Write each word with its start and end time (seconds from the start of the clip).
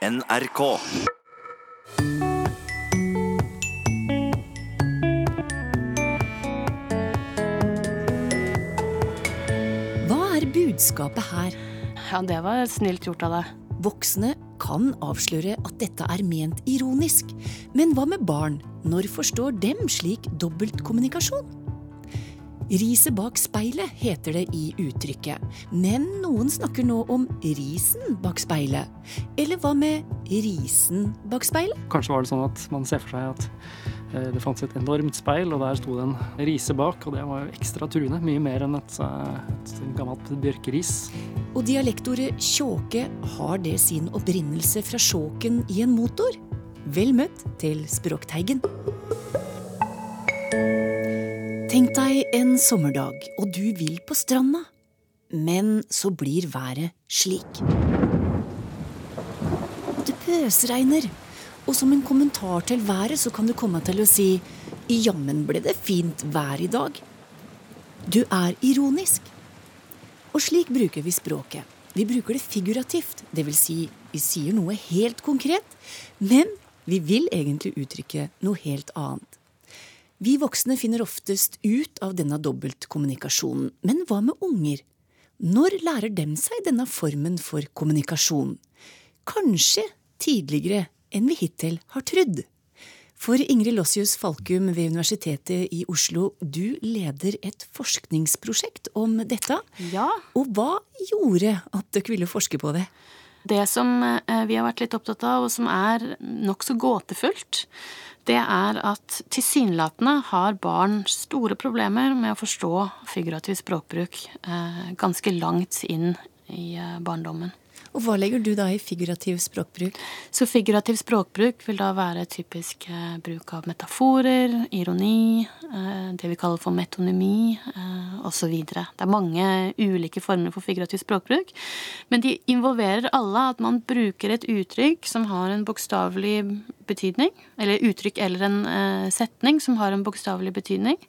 NRK. 0.00 0.60
Hva 10.08 10.22
er 10.38 10.46
budskapet 10.48 11.20
her? 11.20 11.52
Ja, 12.08 12.22
det 12.24 12.40
var 12.40 12.64
snilt 12.72 13.04
gjort 13.04 13.26
av 13.28 13.36
deg. 13.36 13.52
Voksne 13.84 14.32
kan 14.56 14.94
avsløre 15.04 15.58
at 15.60 15.76
dette 15.84 16.08
er 16.08 16.24
ment 16.24 16.64
ironisk, 16.64 17.36
men 17.76 17.92
hva 17.92 18.08
med 18.08 18.24
barn? 18.24 18.56
Når 18.88 19.04
forstår 19.12 19.60
dem 19.60 19.84
slik 19.92 20.32
dobbeltkommunikasjon? 20.40 21.59
Riset 22.70 23.16
bak 23.18 23.34
speilet 23.34 23.90
heter 23.98 24.36
det 24.38 24.44
i 24.54 24.68
uttrykket, 24.78 25.42
men 25.74 26.04
noen 26.22 26.46
snakker 26.52 26.84
nå 26.86 27.00
om 27.10 27.24
risen 27.42 28.14
bak 28.22 28.38
speilet. 28.38 28.86
Eller 29.34 29.58
hva 29.58 29.72
med 29.74 30.06
risen 30.30 31.08
bak 31.32 31.42
speilet? 31.48 31.74
Kanskje 31.90 32.14
var 32.14 32.22
det 32.22 32.30
sånn 32.30 32.44
at 32.44 32.62
man 32.70 32.86
ser 32.86 33.02
for 33.02 33.16
seg 33.16 33.32
at 33.32 33.48
eh, 34.14 34.28
det 34.36 34.44
fantes 34.44 34.68
et 34.68 34.76
enormt 34.78 35.18
speil, 35.18 35.50
og 35.50 35.64
der 35.64 35.80
sto 35.80 35.96
det 35.98 36.06
en 36.06 36.14
rise 36.46 36.76
bak, 36.78 37.02
og 37.10 37.18
det 37.18 37.26
var 37.26 37.42
jo 37.42 37.56
ekstra 37.58 37.90
truende. 37.90 38.22
Mye 38.22 38.44
mer 38.46 38.62
enn 38.68 38.78
et, 38.78 39.00
et 39.02 39.74
gammelt 39.98 40.30
bjørkeris. 40.46 40.94
Og 41.56 41.66
dialektordet 41.66 42.36
tjåke, 42.38 43.08
har 43.34 43.66
det 43.66 43.74
sin 43.82 44.06
opprinnelse 44.14 44.86
fra 44.86 45.02
sjåken 45.10 45.64
i 45.74 45.82
en 45.82 45.98
motor? 45.98 46.38
Vel 46.94 47.16
møtt 47.18 47.42
til 47.58 47.82
Språkteigen. 47.90 48.62
Tenk 51.70 51.92
deg 51.94 52.32
en 52.34 52.56
sommerdag, 52.58 53.14
og 53.38 53.52
du 53.54 53.68
vil 53.78 54.00
på 54.02 54.14
stranda. 54.18 54.64
Men 55.30 55.84
så 55.86 56.08
blir 56.10 56.48
været 56.50 56.90
slik. 57.06 57.60
Det 60.02 60.16
pøsregner, 60.24 61.06
og 61.70 61.78
som 61.78 61.94
en 61.94 62.02
kommentar 62.02 62.66
til 62.66 62.82
været 62.88 63.22
så 63.22 63.30
kan 63.30 63.46
du 63.46 63.54
komme 63.54 63.78
til 63.86 64.02
å 64.02 64.08
si 64.10 64.40
jammen 64.90 65.44
ble 65.46 65.62
det 65.62 65.76
fint 65.78 66.26
vær 66.34 66.58
i 66.58 66.66
dag. 66.66 66.98
Du 68.02 68.24
er 68.24 68.58
ironisk. 68.66 69.22
Og 70.34 70.42
slik 70.42 70.74
bruker 70.74 71.06
vi 71.06 71.14
språket. 71.14 71.62
Vi 71.94 72.02
bruker 72.02 72.34
det 72.34 72.42
figurativt, 72.42 73.22
dvs. 73.30 73.62
Si, 73.62 73.78
vi 74.10 74.18
sier 74.18 74.58
noe 74.58 74.74
helt 74.90 75.22
konkret, 75.22 75.78
men 76.18 76.50
vi 76.90 76.98
vil 76.98 77.30
egentlig 77.30 77.76
uttrykke 77.78 78.32
noe 78.42 78.58
helt 78.66 78.90
annet. 78.98 79.29
Vi 80.20 80.34
voksne 80.36 80.76
finner 80.76 81.00
oftest 81.00 81.56
ut 81.64 81.98
av 82.04 82.12
denne 82.12 82.36
dobbeltkommunikasjonen, 82.44 83.70
men 83.88 84.02
hva 84.04 84.18
med 84.20 84.42
unger? 84.44 84.82
Når 85.40 85.78
lærer 85.80 86.12
dem 86.12 86.34
seg 86.36 86.60
denne 86.66 86.84
formen 86.84 87.38
for 87.40 87.64
kommunikasjon? 87.72 88.58
Kanskje 89.24 89.86
tidligere 90.20 90.90
enn 91.08 91.30
vi 91.30 91.38
hittil 91.40 91.78
har 91.94 92.04
trudd. 92.04 92.42
For 93.20 93.40
Ingrid 93.40 93.78
Lossius 93.78 94.12
Falkum 94.20 94.68
ved 94.74 94.92
Universitetet 94.92 95.72
i 95.72 95.86
Oslo, 95.88 96.34
du 96.40 96.76
leder 96.84 97.40
et 97.40 97.64
forskningsprosjekt 97.72 98.92
om 98.92 99.22
dette. 99.24 99.56
Ja. 99.88 100.10
Og 100.36 100.52
hva 100.52 100.82
gjorde 101.14 101.56
at 101.64 101.88
dere 101.96 102.12
ville 102.12 102.28
forske 102.28 102.60
på 102.60 102.76
det? 102.76 102.84
Det 103.48 103.64
som 103.72 104.02
eh, 104.04 104.44
vi 104.44 104.60
har 104.60 104.68
vært 104.68 104.84
litt 104.84 104.96
opptatt 104.96 105.24
av, 105.24 105.48
og 105.48 105.52
som 105.52 105.68
er 105.72 106.04
nokså 106.20 106.76
gåtefullt, 106.80 107.64
det 108.28 108.36
er 108.40 108.80
at 108.84 109.20
tilsynelatende 109.32 110.18
har 110.28 110.58
barn 110.60 111.00
store 111.08 111.56
problemer 111.58 112.12
med 112.14 112.34
å 112.34 112.38
forstå 112.38 112.72
figurativ 113.08 113.56
språkbruk 113.60 114.18
eh, 114.42 114.82
ganske 115.00 115.32
langt 115.38 115.80
inn 115.88 116.12
i 116.52 116.74
eh, 116.76 116.98
barndommen. 117.00 117.54
Og 117.90 118.04
hva 118.04 118.14
legger 118.20 118.42
du 118.44 118.52
da 118.54 118.68
i 118.70 118.78
figurativ 118.78 119.40
språkbruk? 119.42 119.96
Så 120.30 120.46
figurativ 120.46 120.98
språkbruk 121.00 121.64
vil 121.66 121.80
da 121.80 121.90
være 121.96 122.26
typisk 122.30 122.86
eh, 122.90 123.16
bruk 123.24 123.54
av 123.56 123.66
metaforer, 123.66 124.54
ironi, 124.70 125.42
eh, 125.42 126.10
det 126.14 126.30
vi 126.30 126.38
kaller 126.38 126.60
for 126.62 126.74
metonymi 126.76 127.58
eh, 127.58 128.18
osv. 128.28 128.54
Det 128.70 128.86
er 128.86 129.10
mange 129.10 129.46
ulike 129.80 130.22
former 130.22 130.54
for 130.54 130.62
figurativ 130.62 131.02
språkbruk, 131.02 131.50
men 132.14 132.22
de 132.22 132.36
involverer 132.52 133.10
alle 133.16 133.46
at 133.54 133.62
man 133.64 133.80
bruker 133.82 134.36
et 134.36 134.46
uttrykk 134.46 135.08
som 135.10 135.26
har 135.32 135.50
en 135.50 135.66
bokstavelig 135.66 136.36
betydning, 136.86 137.34
eller 137.58 137.82
uttrykk 137.90 138.22
eller 138.22 138.46
en 138.46 138.60
eh, 138.70 139.08
setning 139.14 139.58
som 139.62 139.80
har 139.82 139.96
en 139.96 140.06
bokstavelig 140.06 140.54
betydning. 140.60 141.00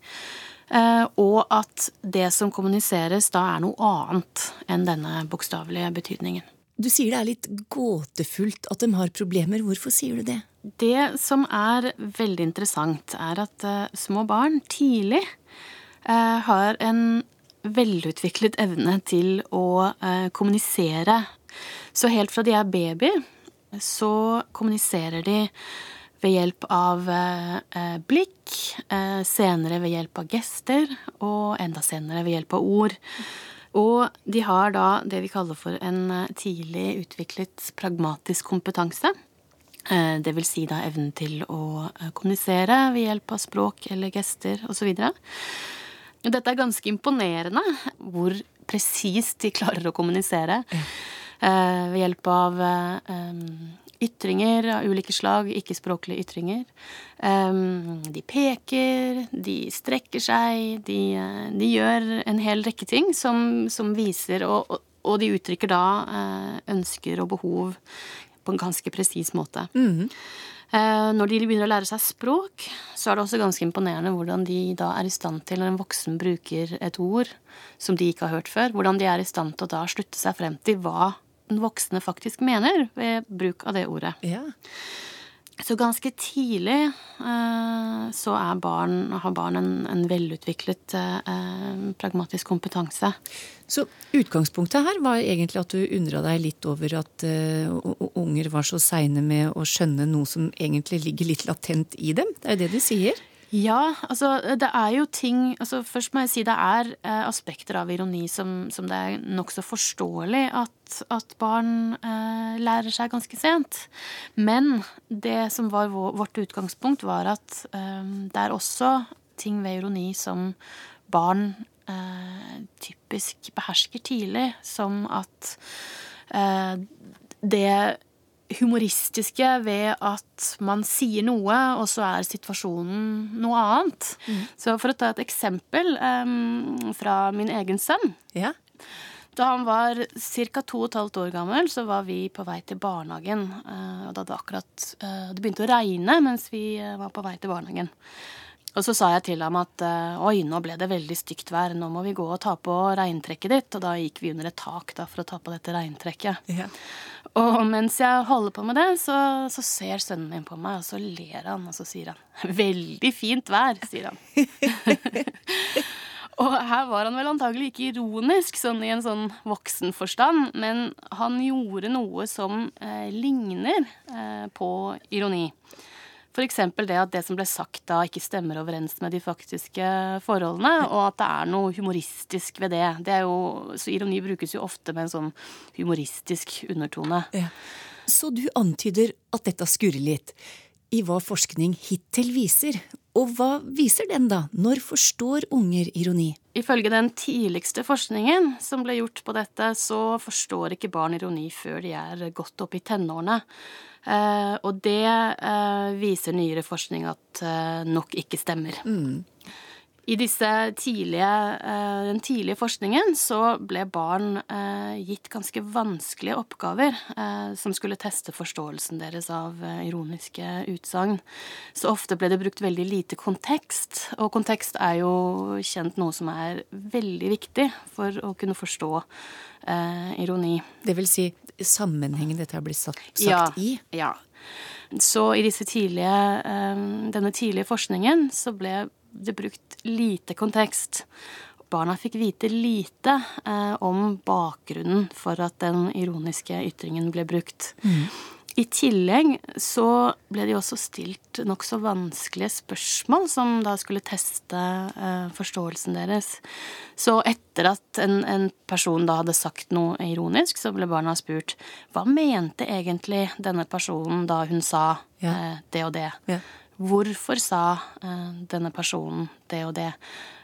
Uh, 0.71 1.03
og 1.19 1.49
at 1.51 1.89
det 1.99 2.29
som 2.31 2.47
kommuniseres 2.53 3.25
da 3.33 3.41
er 3.57 3.63
noe 3.65 3.75
annet 3.83 4.45
enn 4.71 4.85
denne 4.87 5.25
bokstavelige 5.27 5.89
betydningen. 5.97 6.45
Du 6.81 6.89
sier 6.89 7.11
det 7.13 7.19
er 7.19 7.27
litt 7.27 7.49
gåtefullt 7.69 8.69
at 8.73 8.81
de 8.81 8.89
har 8.95 9.11
problemer. 9.13 9.61
Hvorfor 9.65 9.93
sier 9.93 10.17
du 10.17 10.25
det? 10.31 10.39
Det 10.81 11.19
som 11.21 11.43
er 11.45 11.91
veldig 11.97 12.47
interessant, 12.47 13.15
er 13.17 13.41
at 13.43 13.65
uh, 13.65 13.91
små 13.97 14.23
barn 14.29 14.59
tidlig 14.71 15.21
uh, 16.07 16.39
har 16.47 16.79
en 16.81 17.21
velutviklet 17.61 18.57
evne 18.61 18.97
til 19.05 19.43
å 19.53 19.91
uh, 19.93 20.27
kommunisere. 20.33 21.19
Så 21.93 22.09
helt 22.13 22.33
fra 22.33 22.45
de 22.47 22.55
er 22.57 22.69
baby, 22.69 23.11
så 23.81 24.41
kommuniserer 24.55 25.25
de 25.25 25.39
ved 26.21 26.35
hjelp 26.35 26.67
av 26.69 27.07
blikk, 28.05 28.51
senere 29.25 29.79
ved 29.81 29.89
hjelp 29.89 30.19
av 30.21 30.27
gester, 30.29 30.85
og 31.25 31.57
enda 31.59 31.81
senere 31.81 32.21
ved 32.21 32.35
hjelp 32.35 32.55
av 32.59 32.67
ord. 32.77 32.95
Og 33.77 34.09
de 34.27 34.41
har 34.43 34.73
da 34.75 34.87
det 35.07 35.21
vi 35.23 35.31
kaller 35.31 35.55
for 35.55 35.77
en 35.79 36.03
eh, 36.11 36.31
tidlig 36.35 37.05
utviklet 37.05 37.71
pragmatisk 37.79 38.49
kompetanse. 38.51 39.13
Eh, 39.87 40.17
det 40.19 40.33
vil 40.35 40.47
si 40.47 40.65
da 40.67 40.81
evnen 40.83 41.13
til 41.15 41.45
å 41.47 41.87
eh, 41.87 42.11
kommunisere 42.11 42.89
ved 42.95 43.07
hjelp 43.07 43.35
av 43.37 43.43
språk 43.45 43.87
eller 43.95 44.11
gester 44.11 44.65
osv. 44.69 44.91
Dette 46.21 46.51
er 46.51 46.59
ganske 46.59 46.91
imponerende 46.91 47.63
hvor 47.97 48.35
presist 48.67 49.39
de 49.45 49.53
klarer 49.55 49.87
å 49.87 49.95
kommunisere. 49.95 50.61
Ved 51.41 51.97
hjelp 51.97 52.27
av 52.29 52.59
ytringer 54.01 54.67
av 54.77 54.87
ulike 54.89 55.13
slag, 55.13 55.51
ikke-språklige 55.53 56.25
ytringer. 56.25 56.63
De 57.21 58.23
peker, 58.25 59.25
de 59.31 59.57
strekker 59.73 60.23
seg, 60.23 60.81
de, 60.87 61.01
de 61.53 61.69
gjør 61.69 62.07
en 62.25 62.41
hel 62.41 62.65
rekke 62.65 62.87
ting 62.89 63.11
som, 63.17 63.67
som 63.69 63.93
viser 63.97 64.47
og, 64.47 64.79
og, 65.05 65.15
de 65.21 65.31
uttrykker 65.35 65.69
da 65.69 65.83
eh, 66.05 66.55
ønsker 66.73 67.21
og 67.21 67.35
behov 67.35 67.75
på 68.41 68.53
en 68.53 68.61
ganske 68.61 68.93
presis 68.93 69.35
måte. 69.37 69.67
Mm. 69.77 70.09
Når 70.71 71.27
de 71.27 71.41
begynner 71.43 71.67
å 71.67 71.73
lære 71.73 71.87
seg 71.89 71.99
språk, 71.99 72.63
så 72.95 73.11
er 73.11 73.17
det 73.17 73.25
også 73.25 73.41
ganske 73.41 73.65
imponerende 73.65 74.13
hvordan 74.15 74.45
de 74.47 74.71
da 74.79 74.93
er 74.95 75.09
i 75.09 75.11
stand 75.11 75.43
til, 75.43 75.59
når 75.59 75.73
en 75.73 75.79
voksen 75.81 76.15
bruker 76.21 76.77
et 76.79 76.99
ord 77.03 77.27
som 77.75 77.97
de 77.99 78.07
ikke 78.07 78.29
har 78.29 78.39
hørt 78.39 78.51
før, 78.51 78.71
hvordan 78.71 79.01
de 79.01 79.09
er 79.11 79.19
i 79.19 79.27
stand 79.27 79.57
til 79.57 79.67
å 79.67 79.73
da 79.73 79.81
slutte 79.91 80.15
seg 80.15 80.37
frem 80.39 80.55
til 80.63 80.79
hva 80.79 81.11
den 81.51 81.61
voksne 81.63 82.01
faktisk 82.03 82.43
mener 82.45 82.87
ved 82.97 83.27
bruk 83.27 83.67
av 83.67 83.75
det 83.77 83.87
ordet. 83.91 84.15
Ja. 84.25 84.45
Så 85.61 85.75
ganske 85.77 86.09
tidlig 86.17 86.89
eh, 87.21 88.05
så 88.17 88.33
barn, 88.57 89.11
har 89.13 89.33
barn 89.37 89.59
en, 89.59 89.71
en 89.85 90.07
velutviklet 90.09 90.95
eh, 90.97 91.91
pragmatisk 92.01 92.49
kompetanse. 92.49 93.11
Så 93.71 93.85
utgangspunktet 94.17 94.87
her 94.87 94.97
var 95.05 95.21
egentlig 95.21 95.61
at 95.61 95.75
du 95.75 95.85
undra 95.85 96.23
deg 96.25 96.41
litt 96.43 96.65
over 96.67 96.97
at 96.99 97.23
uh, 97.23 98.09
unger 98.19 98.49
var 98.51 98.65
så 98.67 98.81
seine 98.83 99.23
med 99.23 99.53
å 99.55 99.63
skjønne 99.63 100.09
noe 100.09 100.27
som 100.27 100.49
egentlig 100.59 101.05
ligger 101.05 101.29
litt 101.29 101.45
latent 101.47 101.95
i 101.95 102.11
dem? 102.17 102.33
Det 102.41 102.49
er 102.49 102.57
jo 102.57 102.61
det 102.65 102.71
du 102.73 102.81
sier? 102.83 103.21
Ja, 103.51 103.93
altså 104.07 104.37
det 104.55 104.69
er 104.71 104.93
jo 104.95 105.05
ting 105.11 105.57
altså 105.59 105.81
Først 105.83 106.13
må 106.15 106.23
jeg 106.23 106.31
si 106.31 106.43
det 106.47 106.55
er 106.55 106.93
eh, 107.03 107.23
aspekter 107.27 107.81
av 107.81 107.89
ironi 107.91 108.23
som, 108.31 108.69
som 108.71 108.87
det 108.87 108.95
er 108.95 109.25
nokså 109.27 109.63
forståelig 109.65 110.45
at, 110.55 111.01
at 111.11 111.35
barn 111.41 111.97
eh, 111.99 112.61
lærer 112.63 112.95
seg 112.95 113.11
ganske 113.11 113.39
sent. 113.39 113.81
Men 114.39 114.85
det 115.09 115.49
som 115.51 115.67
var 115.73 115.91
vårt 115.91 116.39
utgangspunkt, 116.39 117.03
var 117.03 117.33
at 117.33 117.65
eh, 117.75 118.07
det 118.31 118.39
er 118.39 118.55
også 118.55 118.93
ting 119.41 119.59
ved 119.65 119.81
ironi 119.81 120.07
som 120.15 120.53
barn 121.11 121.49
eh, 121.91 122.55
typisk 122.79 123.51
behersker 123.57 123.99
tidlig, 123.99 124.47
som 124.63 125.03
at 125.11 125.57
eh, 126.31 126.79
det 127.41 127.75
humoristiske 128.59 129.47
ved 129.65 129.93
at 129.95 130.47
man 130.63 130.83
sier 130.87 131.25
noe, 131.27 131.57
og 131.79 131.87
så 131.89 132.03
er 132.07 132.27
situasjonen 132.27 133.39
noe 133.41 133.61
annet. 133.61 134.11
Mm. 134.27 134.41
Så 134.59 134.75
for 134.81 134.93
å 134.93 134.97
ta 134.97 135.11
et 135.13 135.23
eksempel 135.23 135.95
um, 135.97 136.91
fra 136.97 137.23
min 137.35 137.51
egen 137.53 137.79
sønn. 137.81 138.13
Ja. 138.37 138.53
Da 139.37 139.53
han 139.53 139.63
var 139.63 139.95
ca. 139.95 140.61
to 140.61 140.81
og 140.83 140.89
et 140.89 140.99
halvt 140.99 141.21
år 141.21 141.31
gammel, 141.31 141.69
så 141.71 141.85
var 141.87 142.03
vi 142.07 142.25
på 142.33 142.43
vei 142.47 142.59
til 142.67 142.81
barnehagen. 142.81 143.45
Uh, 143.63 144.09
og 144.09 144.13
da 144.15 144.25
hadde 144.25 144.37
akkurat 144.37 144.87
uh, 145.03 145.31
Det 145.31 145.39
begynte 145.39 145.65
å 145.65 145.71
regne 145.71 146.19
mens 146.25 146.49
vi 146.51 146.75
uh, 146.81 146.97
var 146.99 147.13
på 147.15 147.23
vei 147.25 147.37
til 147.39 147.53
barnehagen. 147.53 147.91
Og 148.71 148.85
så 148.85 148.93
sa 148.95 149.09
jeg 149.17 149.25
til 149.27 149.41
ham 149.43 149.57
at 149.59 149.83
eh, 149.83 150.21
oi, 150.23 150.45
nå 150.47 150.61
ble 150.63 150.77
det 150.79 150.87
veldig 150.87 151.15
stygt 151.19 151.51
vær, 151.51 151.73
nå 151.75 151.89
må 151.91 152.05
vi 152.05 152.15
gå 152.15 152.23
og 152.23 152.39
ta 152.43 152.53
på 152.55 152.75
regntrekket 152.95 153.51
ditt. 153.51 153.75
Og 153.75 153.83
da 153.83 153.97
gikk 153.99 154.21
vi 154.23 154.31
under 154.31 154.47
et 154.47 154.59
tak 154.59 154.93
da, 154.95 155.07
for 155.11 155.23
å 155.23 155.27
ta 155.27 155.39
på 155.43 155.51
dette 155.51 155.75
regntrekket. 155.75 156.53
Ja. 156.55 156.69
Og 157.39 157.61
mens 157.67 157.99
jeg 158.01 158.23
holder 158.27 158.53
på 158.55 158.63
med 158.67 158.75
det, 158.79 158.87
så, 158.99 159.15
så 159.51 159.63
ser 159.63 160.03
sønnen 160.03 160.29
min 160.31 160.47
på 160.47 160.57
meg, 160.59 160.81
og 160.81 160.87
så 160.87 160.99
ler 160.99 161.47
han, 161.47 161.67
og 161.67 161.75
så 161.75 161.85
sier 161.87 162.13
han 162.13 162.55
veldig 162.63 163.11
fint 163.15 163.51
vær, 163.51 163.79
sier 163.91 164.09
han. 164.09 164.17
og 166.43 166.55
her 166.71 166.87
var 166.89 167.07
han 167.07 167.19
vel 167.19 167.31
antagelig 167.31 167.71
ikke 167.71 167.89
ironisk, 167.91 168.59
sånn 168.59 168.83
i 168.87 168.91
en 168.95 169.03
sånn 169.03 169.27
voksenforstand, 169.47 170.55
men 170.59 170.91
han 171.19 171.39
gjorde 171.43 171.91
noe 171.91 172.27
som 172.27 172.69
eh, 172.79 173.11
ligner 173.11 173.83
eh, 173.83 174.47
på 174.55 174.69
ironi. 175.11 175.49
F.eks. 176.31 176.59
det 176.87 176.95
at 176.95 177.11
det 177.11 177.23
som 177.27 177.35
ble 177.35 177.45
sagt 177.49 177.83
da, 177.91 177.99
ikke 178.07 178.23
stemmer 178.23 178.61
overens 178.61 178.95
med 179.03 179.11
de 179.11 179.19
faktiske 179.23 179.91
forholdene, 180.23 180.87
og 180.87 181.09
at 181.09 181.19
det 181.19 181.27
er 181.27 181.51
noe 181.51 181.73
humoristisk 181.75 182.61
ved 182.63 182.71
det. 182.71 182.85
det 183.03 183.21
jo, 183.25 183.35
så 183.75 183.91
ironi 183.91 184.21
brukes 184.23 184.55
jo 184.55 184.63
ofte 184.63 184.95
med 184.95 185.07
en 185.09 185.13
sånn 185.15 185.31
humoristisk 185.75 186.61
undertone. 186.71 187.25
Ja. 187.35 187.51
Så 188.07 188.31
du 188.33 188.45
antyder 188.55 189.13
at 189.35 189.45
dette 189.47 189.67
skurrer 189.69 190.01
litt 190.01 190.33
i 190.91 191.03
hva 191.07 191.19
forskning 191.23 191.75
hittil 191.87 192.31
viser. 192.35 192.79
Og 193.19 193.33
hva 193.35 193.57
viser 193.63 194.07
den, 194.07 194.29
da? 194.31 194.45
Når 194.55 194.79
forstår 194.83 195.49
unger 195.51 195.89
ironi? 195.99 196.29
Ifølge 196.55 196.91
den 196.91 197.09
tidligste 197.15 197.83
forskningen 197.87 198.53
som 198.63 198.85
ble 198.85 198.97
gjort 199.01 199.23
på 199.27 199.35
dette, 199.35 199.71
så 199.75 200.17
forstår 200.21 200.77
ikke 200.77 200.91
barn 200.93 201.17
ironi 201.17 201.49
før 201.51 201.81
de 201.83 201.91
er 201.97 202.23
godt 202.35 202.63
opp 202.63 202.77
i 202.77 202.83
tenårene. 202.87 203.41
Eh, 204.01 204.55
og 204.65 204.79
det 204.81 205.03
eh, 205.05 205.89
viser 205.99 206.35
nyere 206.35 206.63
forskning 206.65 207.05
at 207.11 207.43
eh, 207.45 207.83
nok 207.87 208.15
ikke 208.23 208.39
stemmer. 208.39 208.79
Mm. 208.87 209.21
I 210.11 210.17
disse 210.19 210.47
tidlige, 210.75 211.27
den 212.09 212.19
tidlige 212.19 212.57
forskningen 212.59 213.13
så 213.15 213.55
ble 213.63 213.85
barn 213.87 214.41
gitt 215.07 215.29
ganske 215.31 215.61
vanskelige 215.63 216.35
oppgaver 216.35 216.97
som 217.55 217.71
skulle 217.77 217.95
teste 217.99 218.33
forståelsen 218.35 218.99
deres 218.99 219.29
av 219.31 219.55
ironiske 219.85 220.65
utsagn. 220.73 221.21
Så 221.71 221.93
ofte 221.93 222.17
ble 222.19 222.27
det 222.33 222.41
brukt 222.41 222.59
veldig 222.63 222.87
lite 222.89 223.19
kontekst, 223.19 224.09
og 224.19 224.33
kontekst 224.35 224.75
er 224.83 224.99
jo 224.99 225.13
kjent 225.63 225.95
noe 226.01 226.11
som 226.15 226.27
er 226.33 226.65
veldig 226.71 227.31
viktig 227.37 227.69
for 227.95 228.19
å 228.25 228.35
kunne 228.35 228.57
forstå 228.57 228.91
ironi. 230.19 230.57
Det 230.83 230.97
vil 230.97 231.07
si 231.07 231.31
sammenhengen 231.55 232.35
dette 232.41 232.57
har 232.57 232.65
blitt 232.65 232.83
sagt, 232.83 233.21
ja, 233.23 233.45
i? 233.55 233.77
Ja. 233.95 234.17
Så 234.99 235.29
i 235.39 235.45
tidlige, 235.47 236.15
denne 237.15 237.31
tidlige 237.31 237.69
forskningen 237.69 238.27
så 238.35 238.51
ble 238.51 238.89
det 239.11 239.35
brukt 239.37 239.77
lite 239.87 240.35
kontekst. 240.37 241.05
Barna 241.71 241.95
fikk 241.97 242.17
vite 242.19 242.49
lite 242.51 243.15
eh, 243.45 243.73
om 243.79 244.17
bakgrunnen 244.25 245.07
for 245.15 245.39
at 245.39 245.59
den 245.63 245.87
ironiske 245.95 246.57
ytringen 246.67 247.11
ble 247.15 247.23
brukt. 247.27 247.73
Mm. 247.85 248.05
I 248.59 248.65
tillegg 248.67 249.37
så 249.55 250.11
ble 250.31 250.45
de 250.49 250.55
også 250.57 250.75
stilt 250.79 251.39
nokså 251.47 251.79
vanskelige 251.79 252.51
spørsmål 252.57 253.29
som 253.31 253.61
da 253.63 253.77
skulle 253.79 254.03
teste 254.03 254.59
eh, 254.59 255.29
forståelsen 255.37 255.95
deres. 255.95 256.33
Så 256.99 257.21
etter 257.27 257.71
at 257.71 258.01
en, 258.03 258.19
en, 258.27 258.49
person 258.71 259.03
da 259.07 259.17
hadde 259.19 259.35
sagt 259.35 259.73
noe 259.75 259.97
ironisk, 260.03 260.59
så 260.59 260.71
ble 260.71 260.87
barna 260.87 261.11
spurt 261.19 261.57
hva 261.91 262.05
mente 262.07 262.63
egentlig 262.63 263.25
denne 263.35 263.65
personen 263.67 264.23
da 264.27 264.45
hun 264.47 264.63
sa 264.63 264.85
ja. 265.23 265.31
eh, 265.31 265.57
det 265.71 265.85
og 265.87 265.95
det? 265.95 266.09
Ja. 266.31 266.39
Hvorfor 266.81 267.41
sa 267.41 267.63
eh, 268.01 268.27
denne 268.49 268.71
personen 268.73 269.27
det 269.51 269.63
og 269.67 269.75
det? 269.77 269.91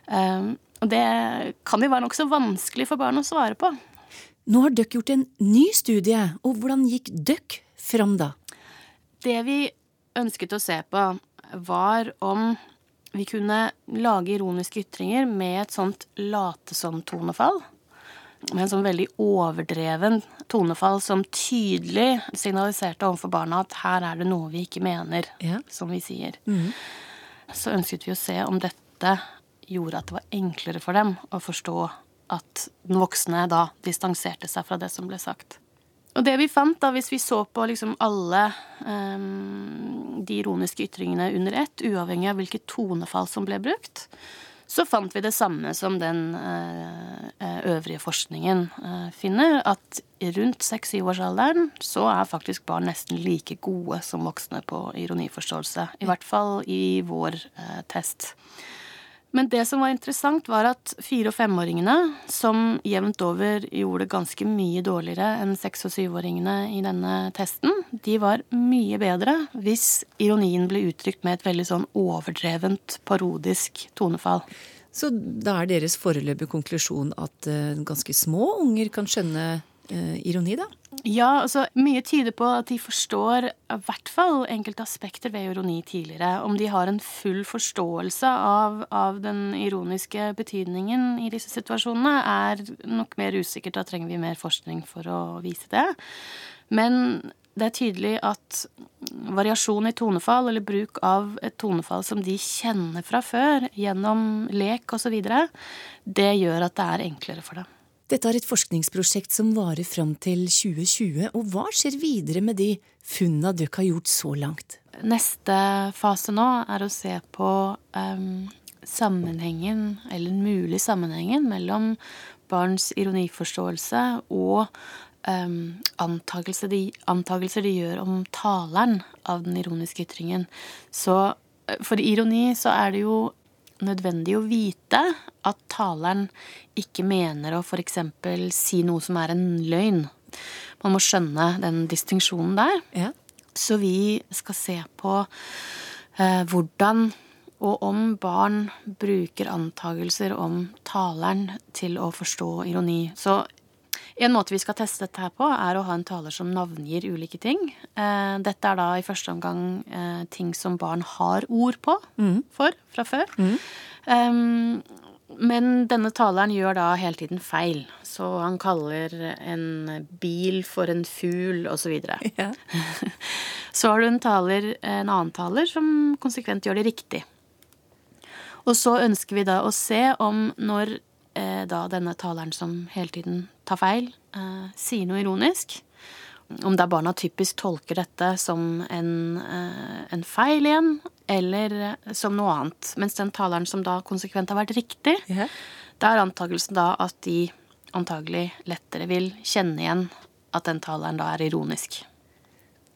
Eh, 0.07 0.54
og 0.78 0.92
det 0.92 1.06
kan 1.66 1.81
jo 1.81 1.89
være 1.89 2.06
nokså 2.06 2.28
vanskelig 2.30 2.88
for 2.89 3.01
barn 3.01 3.18
å 3.18 3.25
svare 3.25 3.57
på. 3.57 3.72
Nå 4.48 4.63
har 4.63 4.75
dere 4.75 4.94
gjort 4.94 5.12
en 5.12 5.25
ny 5.44 5.66
studie, 5.75 6.22
og 6.45 6.62
hvordan 6.62 6.86
gikk 6.88 7.10
dere 7.12 7.63
fram 7.81 8.16
da? 8.19 8.31
Det 9.24 9.39
vi 9.48 9.66
ønsket 10.18 10.54
å 10.56 10.62
se 10.62 10.78
på, 10.88 11.07
var 11.68 12.12
om 12.24 12.54
vi 13.18 13.25
kunne 13.28 13.72
lage 13.98 14.36
ironiske 14.36 14.83
ytringer 14.86 15.28
med 15.30 15.63
et 15.63 15.74
sånt 15.74 16.06
late 16.19 16.75
som-tonefall. 16.78 17.60
Med 18.54 18.63
en 18.63 18.69
sånn 18.69 18.86
veldig 18.86 19.07
overdreven 19.22 20.22
tonefall 20.51 21.01
som 21.01 21.24
tydelig 21.34 22.22
signaliserte 22.38 23.07
overfor 23.07 23.31
barna 23.34 23.63
at 23.66 23.80
her 23.81 24.06
er 24.12 24.22
det 24.22 24.28
noe 24.30 24.51
vi 24.54 24.63
ikke 24.68 24.84
mener, 24.86 25.28
ja. 25.44 25.60
som 25.72 25.89
vi 25.92 26.00
sier. 26.04 26.38
Mm. 26.45 26.69
Så 27.54 27.74
ønsket 27.74 28.07
vi 28.07 28.13
å 28.13 28.19
se 28.19 28.38
om 28.45 28.60
dette 28.62 29.18
gjorde 29.68 30.00
at 30.00 30.10
det 30.10 30.18
var 30.19 30.28
enklere 30.38 30.84
for 30.84 30.98
dem 30.98 31.16
å 31.34 31.42
forstå 31.44 31.78
at 32.38 32.68
den 32.88 33.00
voksne 33.01 33.45
da 33.51 33.69
distanserte 33.88 34.50
seg 34.51 34.68
fra 34.68 34.78
det 34.80 34.92
som 34.94 35.07
ble 35.10 35.19
sagt. 35.22 35.60
Og 36.18 36.25
det 36.25 36.33
vi 36.42 36.48
fant, 36.50 36.80
da, 36.81 36.90
hvis 36.95 37.12
vi 37.12 37.19
så 37.22 37.44
på 37.45 37.68
liksom 37.69 37.94
alle 38.01 38.48
um, 38.81 40.24
de 40.25 40.40
ironiske 40.42 40.88
ytringene 40.88 41.30
under 41.38 41.60
ett, 41.62 41.83
uavhengig 41.86 42.31
av 42.31 42.40
hvilket 42.40 42.66
tonefall 42.69 43.30
som 43.30 43.45
ble 43.45 43.60
brukt, 43.62 44.07
så 44.68 44.84
fant 44.88 45.14
vi 45.16 45.24
det 45.24 45.31
samme 45.31 45.72
som 45.78 45.96
den 46.02 46.36
uh, 46.36 47.28
øvrige 47.68 48.02
forskningen 48.04 48.66
uh, 48.84 49.10
finner, 49.16 49.62
at 49.64 50.02
rundt 50.38 50.66
seks-syvårsalderen 50.66 51.72
så 51.84 52.08
er 52.12 52.28
faktisk 52.28 52.66
barn 52.68 52.90
nesten 52.90 53.22
like 53.24 53.56
gode 53.64 54.02
som 54.04 54.28
voksne 54.28 54.64
på 54.68 54.81
ironiforståelse. 55.00 55.88
I 56.04 56.10
hvert 56.10 56.25
fall 56.28 56.62
i 56.68 57.00
vår 57.06 57.40
test. 57.92 58.34
Men 59.36 59.50
det 59.52 59.66
som 59.68 59.82
var 59.84 59.92
interessant, 59.92 60.48
var 60.48 60.70
at 60.70 60.94
fire- 61.04 61.30
og 61.30 61.36
femåringene, 61.36 61.96
som 62.32 62.80
jevnt 62.88 63.22
over 63.22 63.66
gjorde 63.68 64.06
det 64.06 64.14
ganske 64.14 64.48
mye 64.48 64.82
dårligere 64.86 65.42
enn 65.44 65.52
seks- 65.60 65.86
og 65.90 65.94
syvåringene 65.94 66.56
i 66.78 66.80
denne 66.86 67.18
testen, 67.36 67.84
de 67.92 68.18
var 68.24 68.46
mye 68.56 68.98
bedre 69.02 69.36
hvis 69.54 70.06
ironien 70.24 70.70
ble 70.72 70.86
uttrykt 70.90 71.28
med 71.28 71.38
et 71.38 71.46
veldig 71.46 71.68
sånn 71.68 71.86
overdrevent, 71.98 73.00
parodisk 73.06 73.90
tonefall. 74.00 74.46
Så 74.98 75.12
da 75.12 75.60
er 75.62 75.70
deres 75.70 75.98
foreløpige 76.00 76.50
konklusjon 76.50 77.12
at 77.22 77.52
uh, 77.52 77.76
ganske 77.86 78.16
små 78.16 78.56
unger 78.64 78.90
kan 78.90 79.06
skjønne 79.06 79.44
eh, 79.92 80.16
ironi, 80.26 80.56
da? 80.58 80.66
Ja, 81.07 81.27
altså 81.45 81.63
mye 81.80 82.01
tyder 82.04 82.33
på 82.36 82.48
at 82.51 82.68
de 82.68 82.75
forstår 82.81 83.45
i 83.48 83.75
hvert 83.86 84.09
fall 84.12 84.42
enkelte 84.51 84.83
aspekter 84.83 85.31
ved 85.31 85.54
ironi 85.54 85.77
tidligere. 85.88 86.42
Om 86.44 86.57
de 86.59 86.68
har 86.68 86.89
en 86.92 87.00
full 87.00 87.45
forståelse 87.48 88.27
av, 88.27 88.81
av, 88.92 89.21
den 89.24 89.54
ironiske 89.56 90.33
betydningen 90.36 91.21
i 91.24 91.31
disse 91.31 91.54
situasjonene, 91.54 92.15
er 92.51 92.63
nok 92.92 93.15
mer 93.21 93.38
usikkert. 93.39 93.77
Da 93.77 93.86
trenger 93.88 94.12
vi 94.12 94.19
mer 94.19 94.36
forskning 94.39 94.83
for 94.89 95.07
å 95.07 95.21
vise 95.45 95.69
det. 95.71 95.86
Men 96.75 97.21
det 97.57 97.69
er 97.69 97.77
tydelig 97.77 98.13
at 98.25 98.65
variasjon 99.39 99.88
i 99.88 99.95
tonefall, 99.95 100.52
eller 100.52 100.66
bruk 100.66 100.99
av 101.07 101.37
et 101.45 101.56
tonefall 101.61 102.04
som 102.04 102.19
de 102.23 102.35
kjenner 102.42 103.06
fra 103.07 103.23
før, 103.23 103.69
gjennom 103.80 104.49
lek 104.52 104.97
osv., 104.97 105.16
det 106.04 106.30
gjør 106.42 106.68
at 106.68 106.78
det 106.78 106.92
er 106.97 107.07
enklere 107.07 107.45
for 107.45 107.61
dem. 107.61 107.77
Dette 108.07 108.30
er 108.30 108.37
et 108.40 108.45
forskningsprosjekt 108.47 109.33
som 109.35 109.49
varer 109.52 109.83
fram 109.83 110.14
til 110.23 110.45
2020, 110.47 111.33
og 111.35 111.49
hva 111.52 111.66
skjer 111.76 111.97
videre 111.99 112.40
med 112.40 112.56
de 112.56 112.69
funnene 113.04 113.52
dere 113.52 113.73
har 113.76 113.87
gjort 113.90 114.07
så 114.07 114.31
langt? 114.40 114.78
Neste 115.04 115.57
fase 115.95 116.31
nå 116.31 116.45
er 116.71 116.85
å 116.85 116.87
se 116.92 117.18
på 117.35 117.49
um, 117.76 118.47
sammenhengen, 118.87 119.97
eller 120.07 120.31
den 120.31 120.40
mulige 120.45 120.80
sammenhengen, 120.85 121.49
mellom 121.52 121.97
barns 122.47 122.94
ironiforståelse 122.95 124.04
og 124.31 124.71
um, 125.28 125.76
antakelser, 125.99 126.71
de, 126.71 126.85
antakelser 127.11 127.68
de 127.68 127.76
gjør 127.76 128.06
om 128.06 128.21
taleren 128.31 129.02
av 129.28 129.44
den 129.44 129.59
ironiske 129.59 130.07
ytringen. 130.07 130.47
Så 130.95 131.18
eh, 131.68 131.83
for 131.83 131.99
ironi 131.99 132.54
så 132.56 132.71
er 132.71 132.95
det 132.95 133.04
jo 133.04 133.19
nødvendig 133.86 134.38
å 134.38 134.46
vite 134.48 135.02
at 135.48 135.60
taleren 135.72 136.28
ikke 136.78 137.06
mener 137.07 137.57
å 137.57 137.64
f.eks. 137.64 138.00
si 138.56 138.81
noe 138.88 139.04
som 139.04 139.19
er 139.22 139.34
en 139.34 139.46
løgn. 139.68 140.04
Man 140.84 140.94
må 140.94 141.02
skjønne 141.02 141.56
den 141.64 141.86
distinksjonen 141.90 142.57
der. 142.57 142.81
Ja. 142.96 143.14
Så 143.57 143.80
vi 143.81 144.19
skal 144.30 144.57
se 144.57 144.78
på 145.00 145.19
eh, 145.24 146.44
hvordan 146.50 147.07
og 147.57 147.81
om 147.81 148.02
barn 148.22 148.68
bruker 148.86 149.50
antagelser 149.50 150.36
om 150.38 150.68
taleren 150.86 151.48
til 151.74 151.98
å 151.98 152.12
forstå 152.14 152.50
ironi. 152.69 153.07
Så 153.18 153.40
en 154.26 154.33
måte 154.33 154.54
vi 154.56 154.62
skal 154.62 154.78
teste 154.78 155.06
dette 155.06 155.21
her 155.21 155.33
på, 155.38 155.45
er 155.45 155.78
å 155.78 155.83
ha 155.86 155.95
en 155.97 156.06
taler 156.07 156.33
som 156.33 156.50
navngir 156.54 157.06
ulike 157.06 157.40
ting. 157.42 157.59
Eh, 157.94 158.38
dette 158.45 158.69
er 158.69 158.80
da 158.80 158.88
i 158.97 159.06
første 159.06 159.33
omgang 159.33 159.83
eh, 159.86 160.24
ting 160.33 160.54
som 160.57 160.78
barn 160.81 161.04
har 161.06 161.45
ord 161.50 161.78
på 161.86 161.97
mm. 162.18 162.40
for 162.54 162.78
fra 162.95 163.06
før. 163.07 163.36
Mm. 163.38 163.54
Um, 164.07 165.04
men 165.38 165.88
denne 165.92 166.09
taleren 166.16 166.54
gjør 166.56 166.78
da 166.80 166.88
hele 166.97 167.19
tiden 167.19 167.42
feil. 167.44 167.83
Så 168.07 168.26
han 168.42 168.57
kaller 168.62 169.14
en 169.36 170.07
bil 170.21 170.62
for 170.66 170.90
en 170.90 171.04
fugl, 171.06 171.66
osv. 171.69 171.97
Så, 172.02 172.31
ja. 172.40 172.52
så 173.78 173.92
har 173.92 174.02
du 174.02 174.07
en, 174.07 174.21
taler, 174.24 174.71
en 174.81 175.12
annen 175.12 175.33
taler 175.36 175.68
som 175.69 176.16
konsekvent 176.24 176.66
gjør 176.66 176.80
det 176.80 176.88
riktig. 176.90 177.26
Og 178.68 178.76
så 178.76 178.97
ønsker 179.04 179.38
vi 179.38 179.45
da 179.47 179.62
å 179.64 179.71
se 179.76 180.02
om 180.24 180.50
når 180.57 180.97
eh, 181.38 181.64
da 181.70 181.86
denne 181.92 182.16
taleren 182.18 182.54
som 182.56 182.88
hele 182.94 183.14
tiden 183.14 183.44
tar 183.68 183.80
feil, 183.80 184.10
eh, 184.36 184.66
sier 184.76 185.08
noe 185.08 185.22
ironisk, 185.22 185.80
om 186.64 186.76
det 186.78 186.86
er 186.86 186.92
barna 186.92 187.12
typisk 187.18 187.58
tolker 187.60 188.00
dette 188.00 188.32
som 188.40 188.82
en, 188.90 189.38
eh, 189.38 190.04
en, 190.16 190.24
feil 190.24 190.66
igjen, 190.66 191.00
eller 191.28 191.98
som 192.16 192.38
noe 192.38 192.54
annet. 192.54 192.94
Mens 192.98 193.16
den 193.20 193.32
taleren 193.32 193.68
som 193.68 193.84
da 193.84 194.00
konsekvent 194.02 194.50
har 194.50 194.62
vært 194.64 194.76
riktig, 194.78 195.18
yeah. 195.28 195.52
da 196.00 196.14
er 196.14 196.24
antakelsen 196.24 196.78
da 196.78 196.96
at 197.00 197.16
de 197.28 197.50
antagelig 197.94 198.52
lettere 198.66 199.08
vil 199.08 199.34
kjenne 199.44 199.84
igjen 199.84 200.08
at 200.56 200.68
den 200.68 200.80
taleren 200.80 201.20
da 201.20 201.34
er 201.36 201.48
ironisk. 201.50 202.02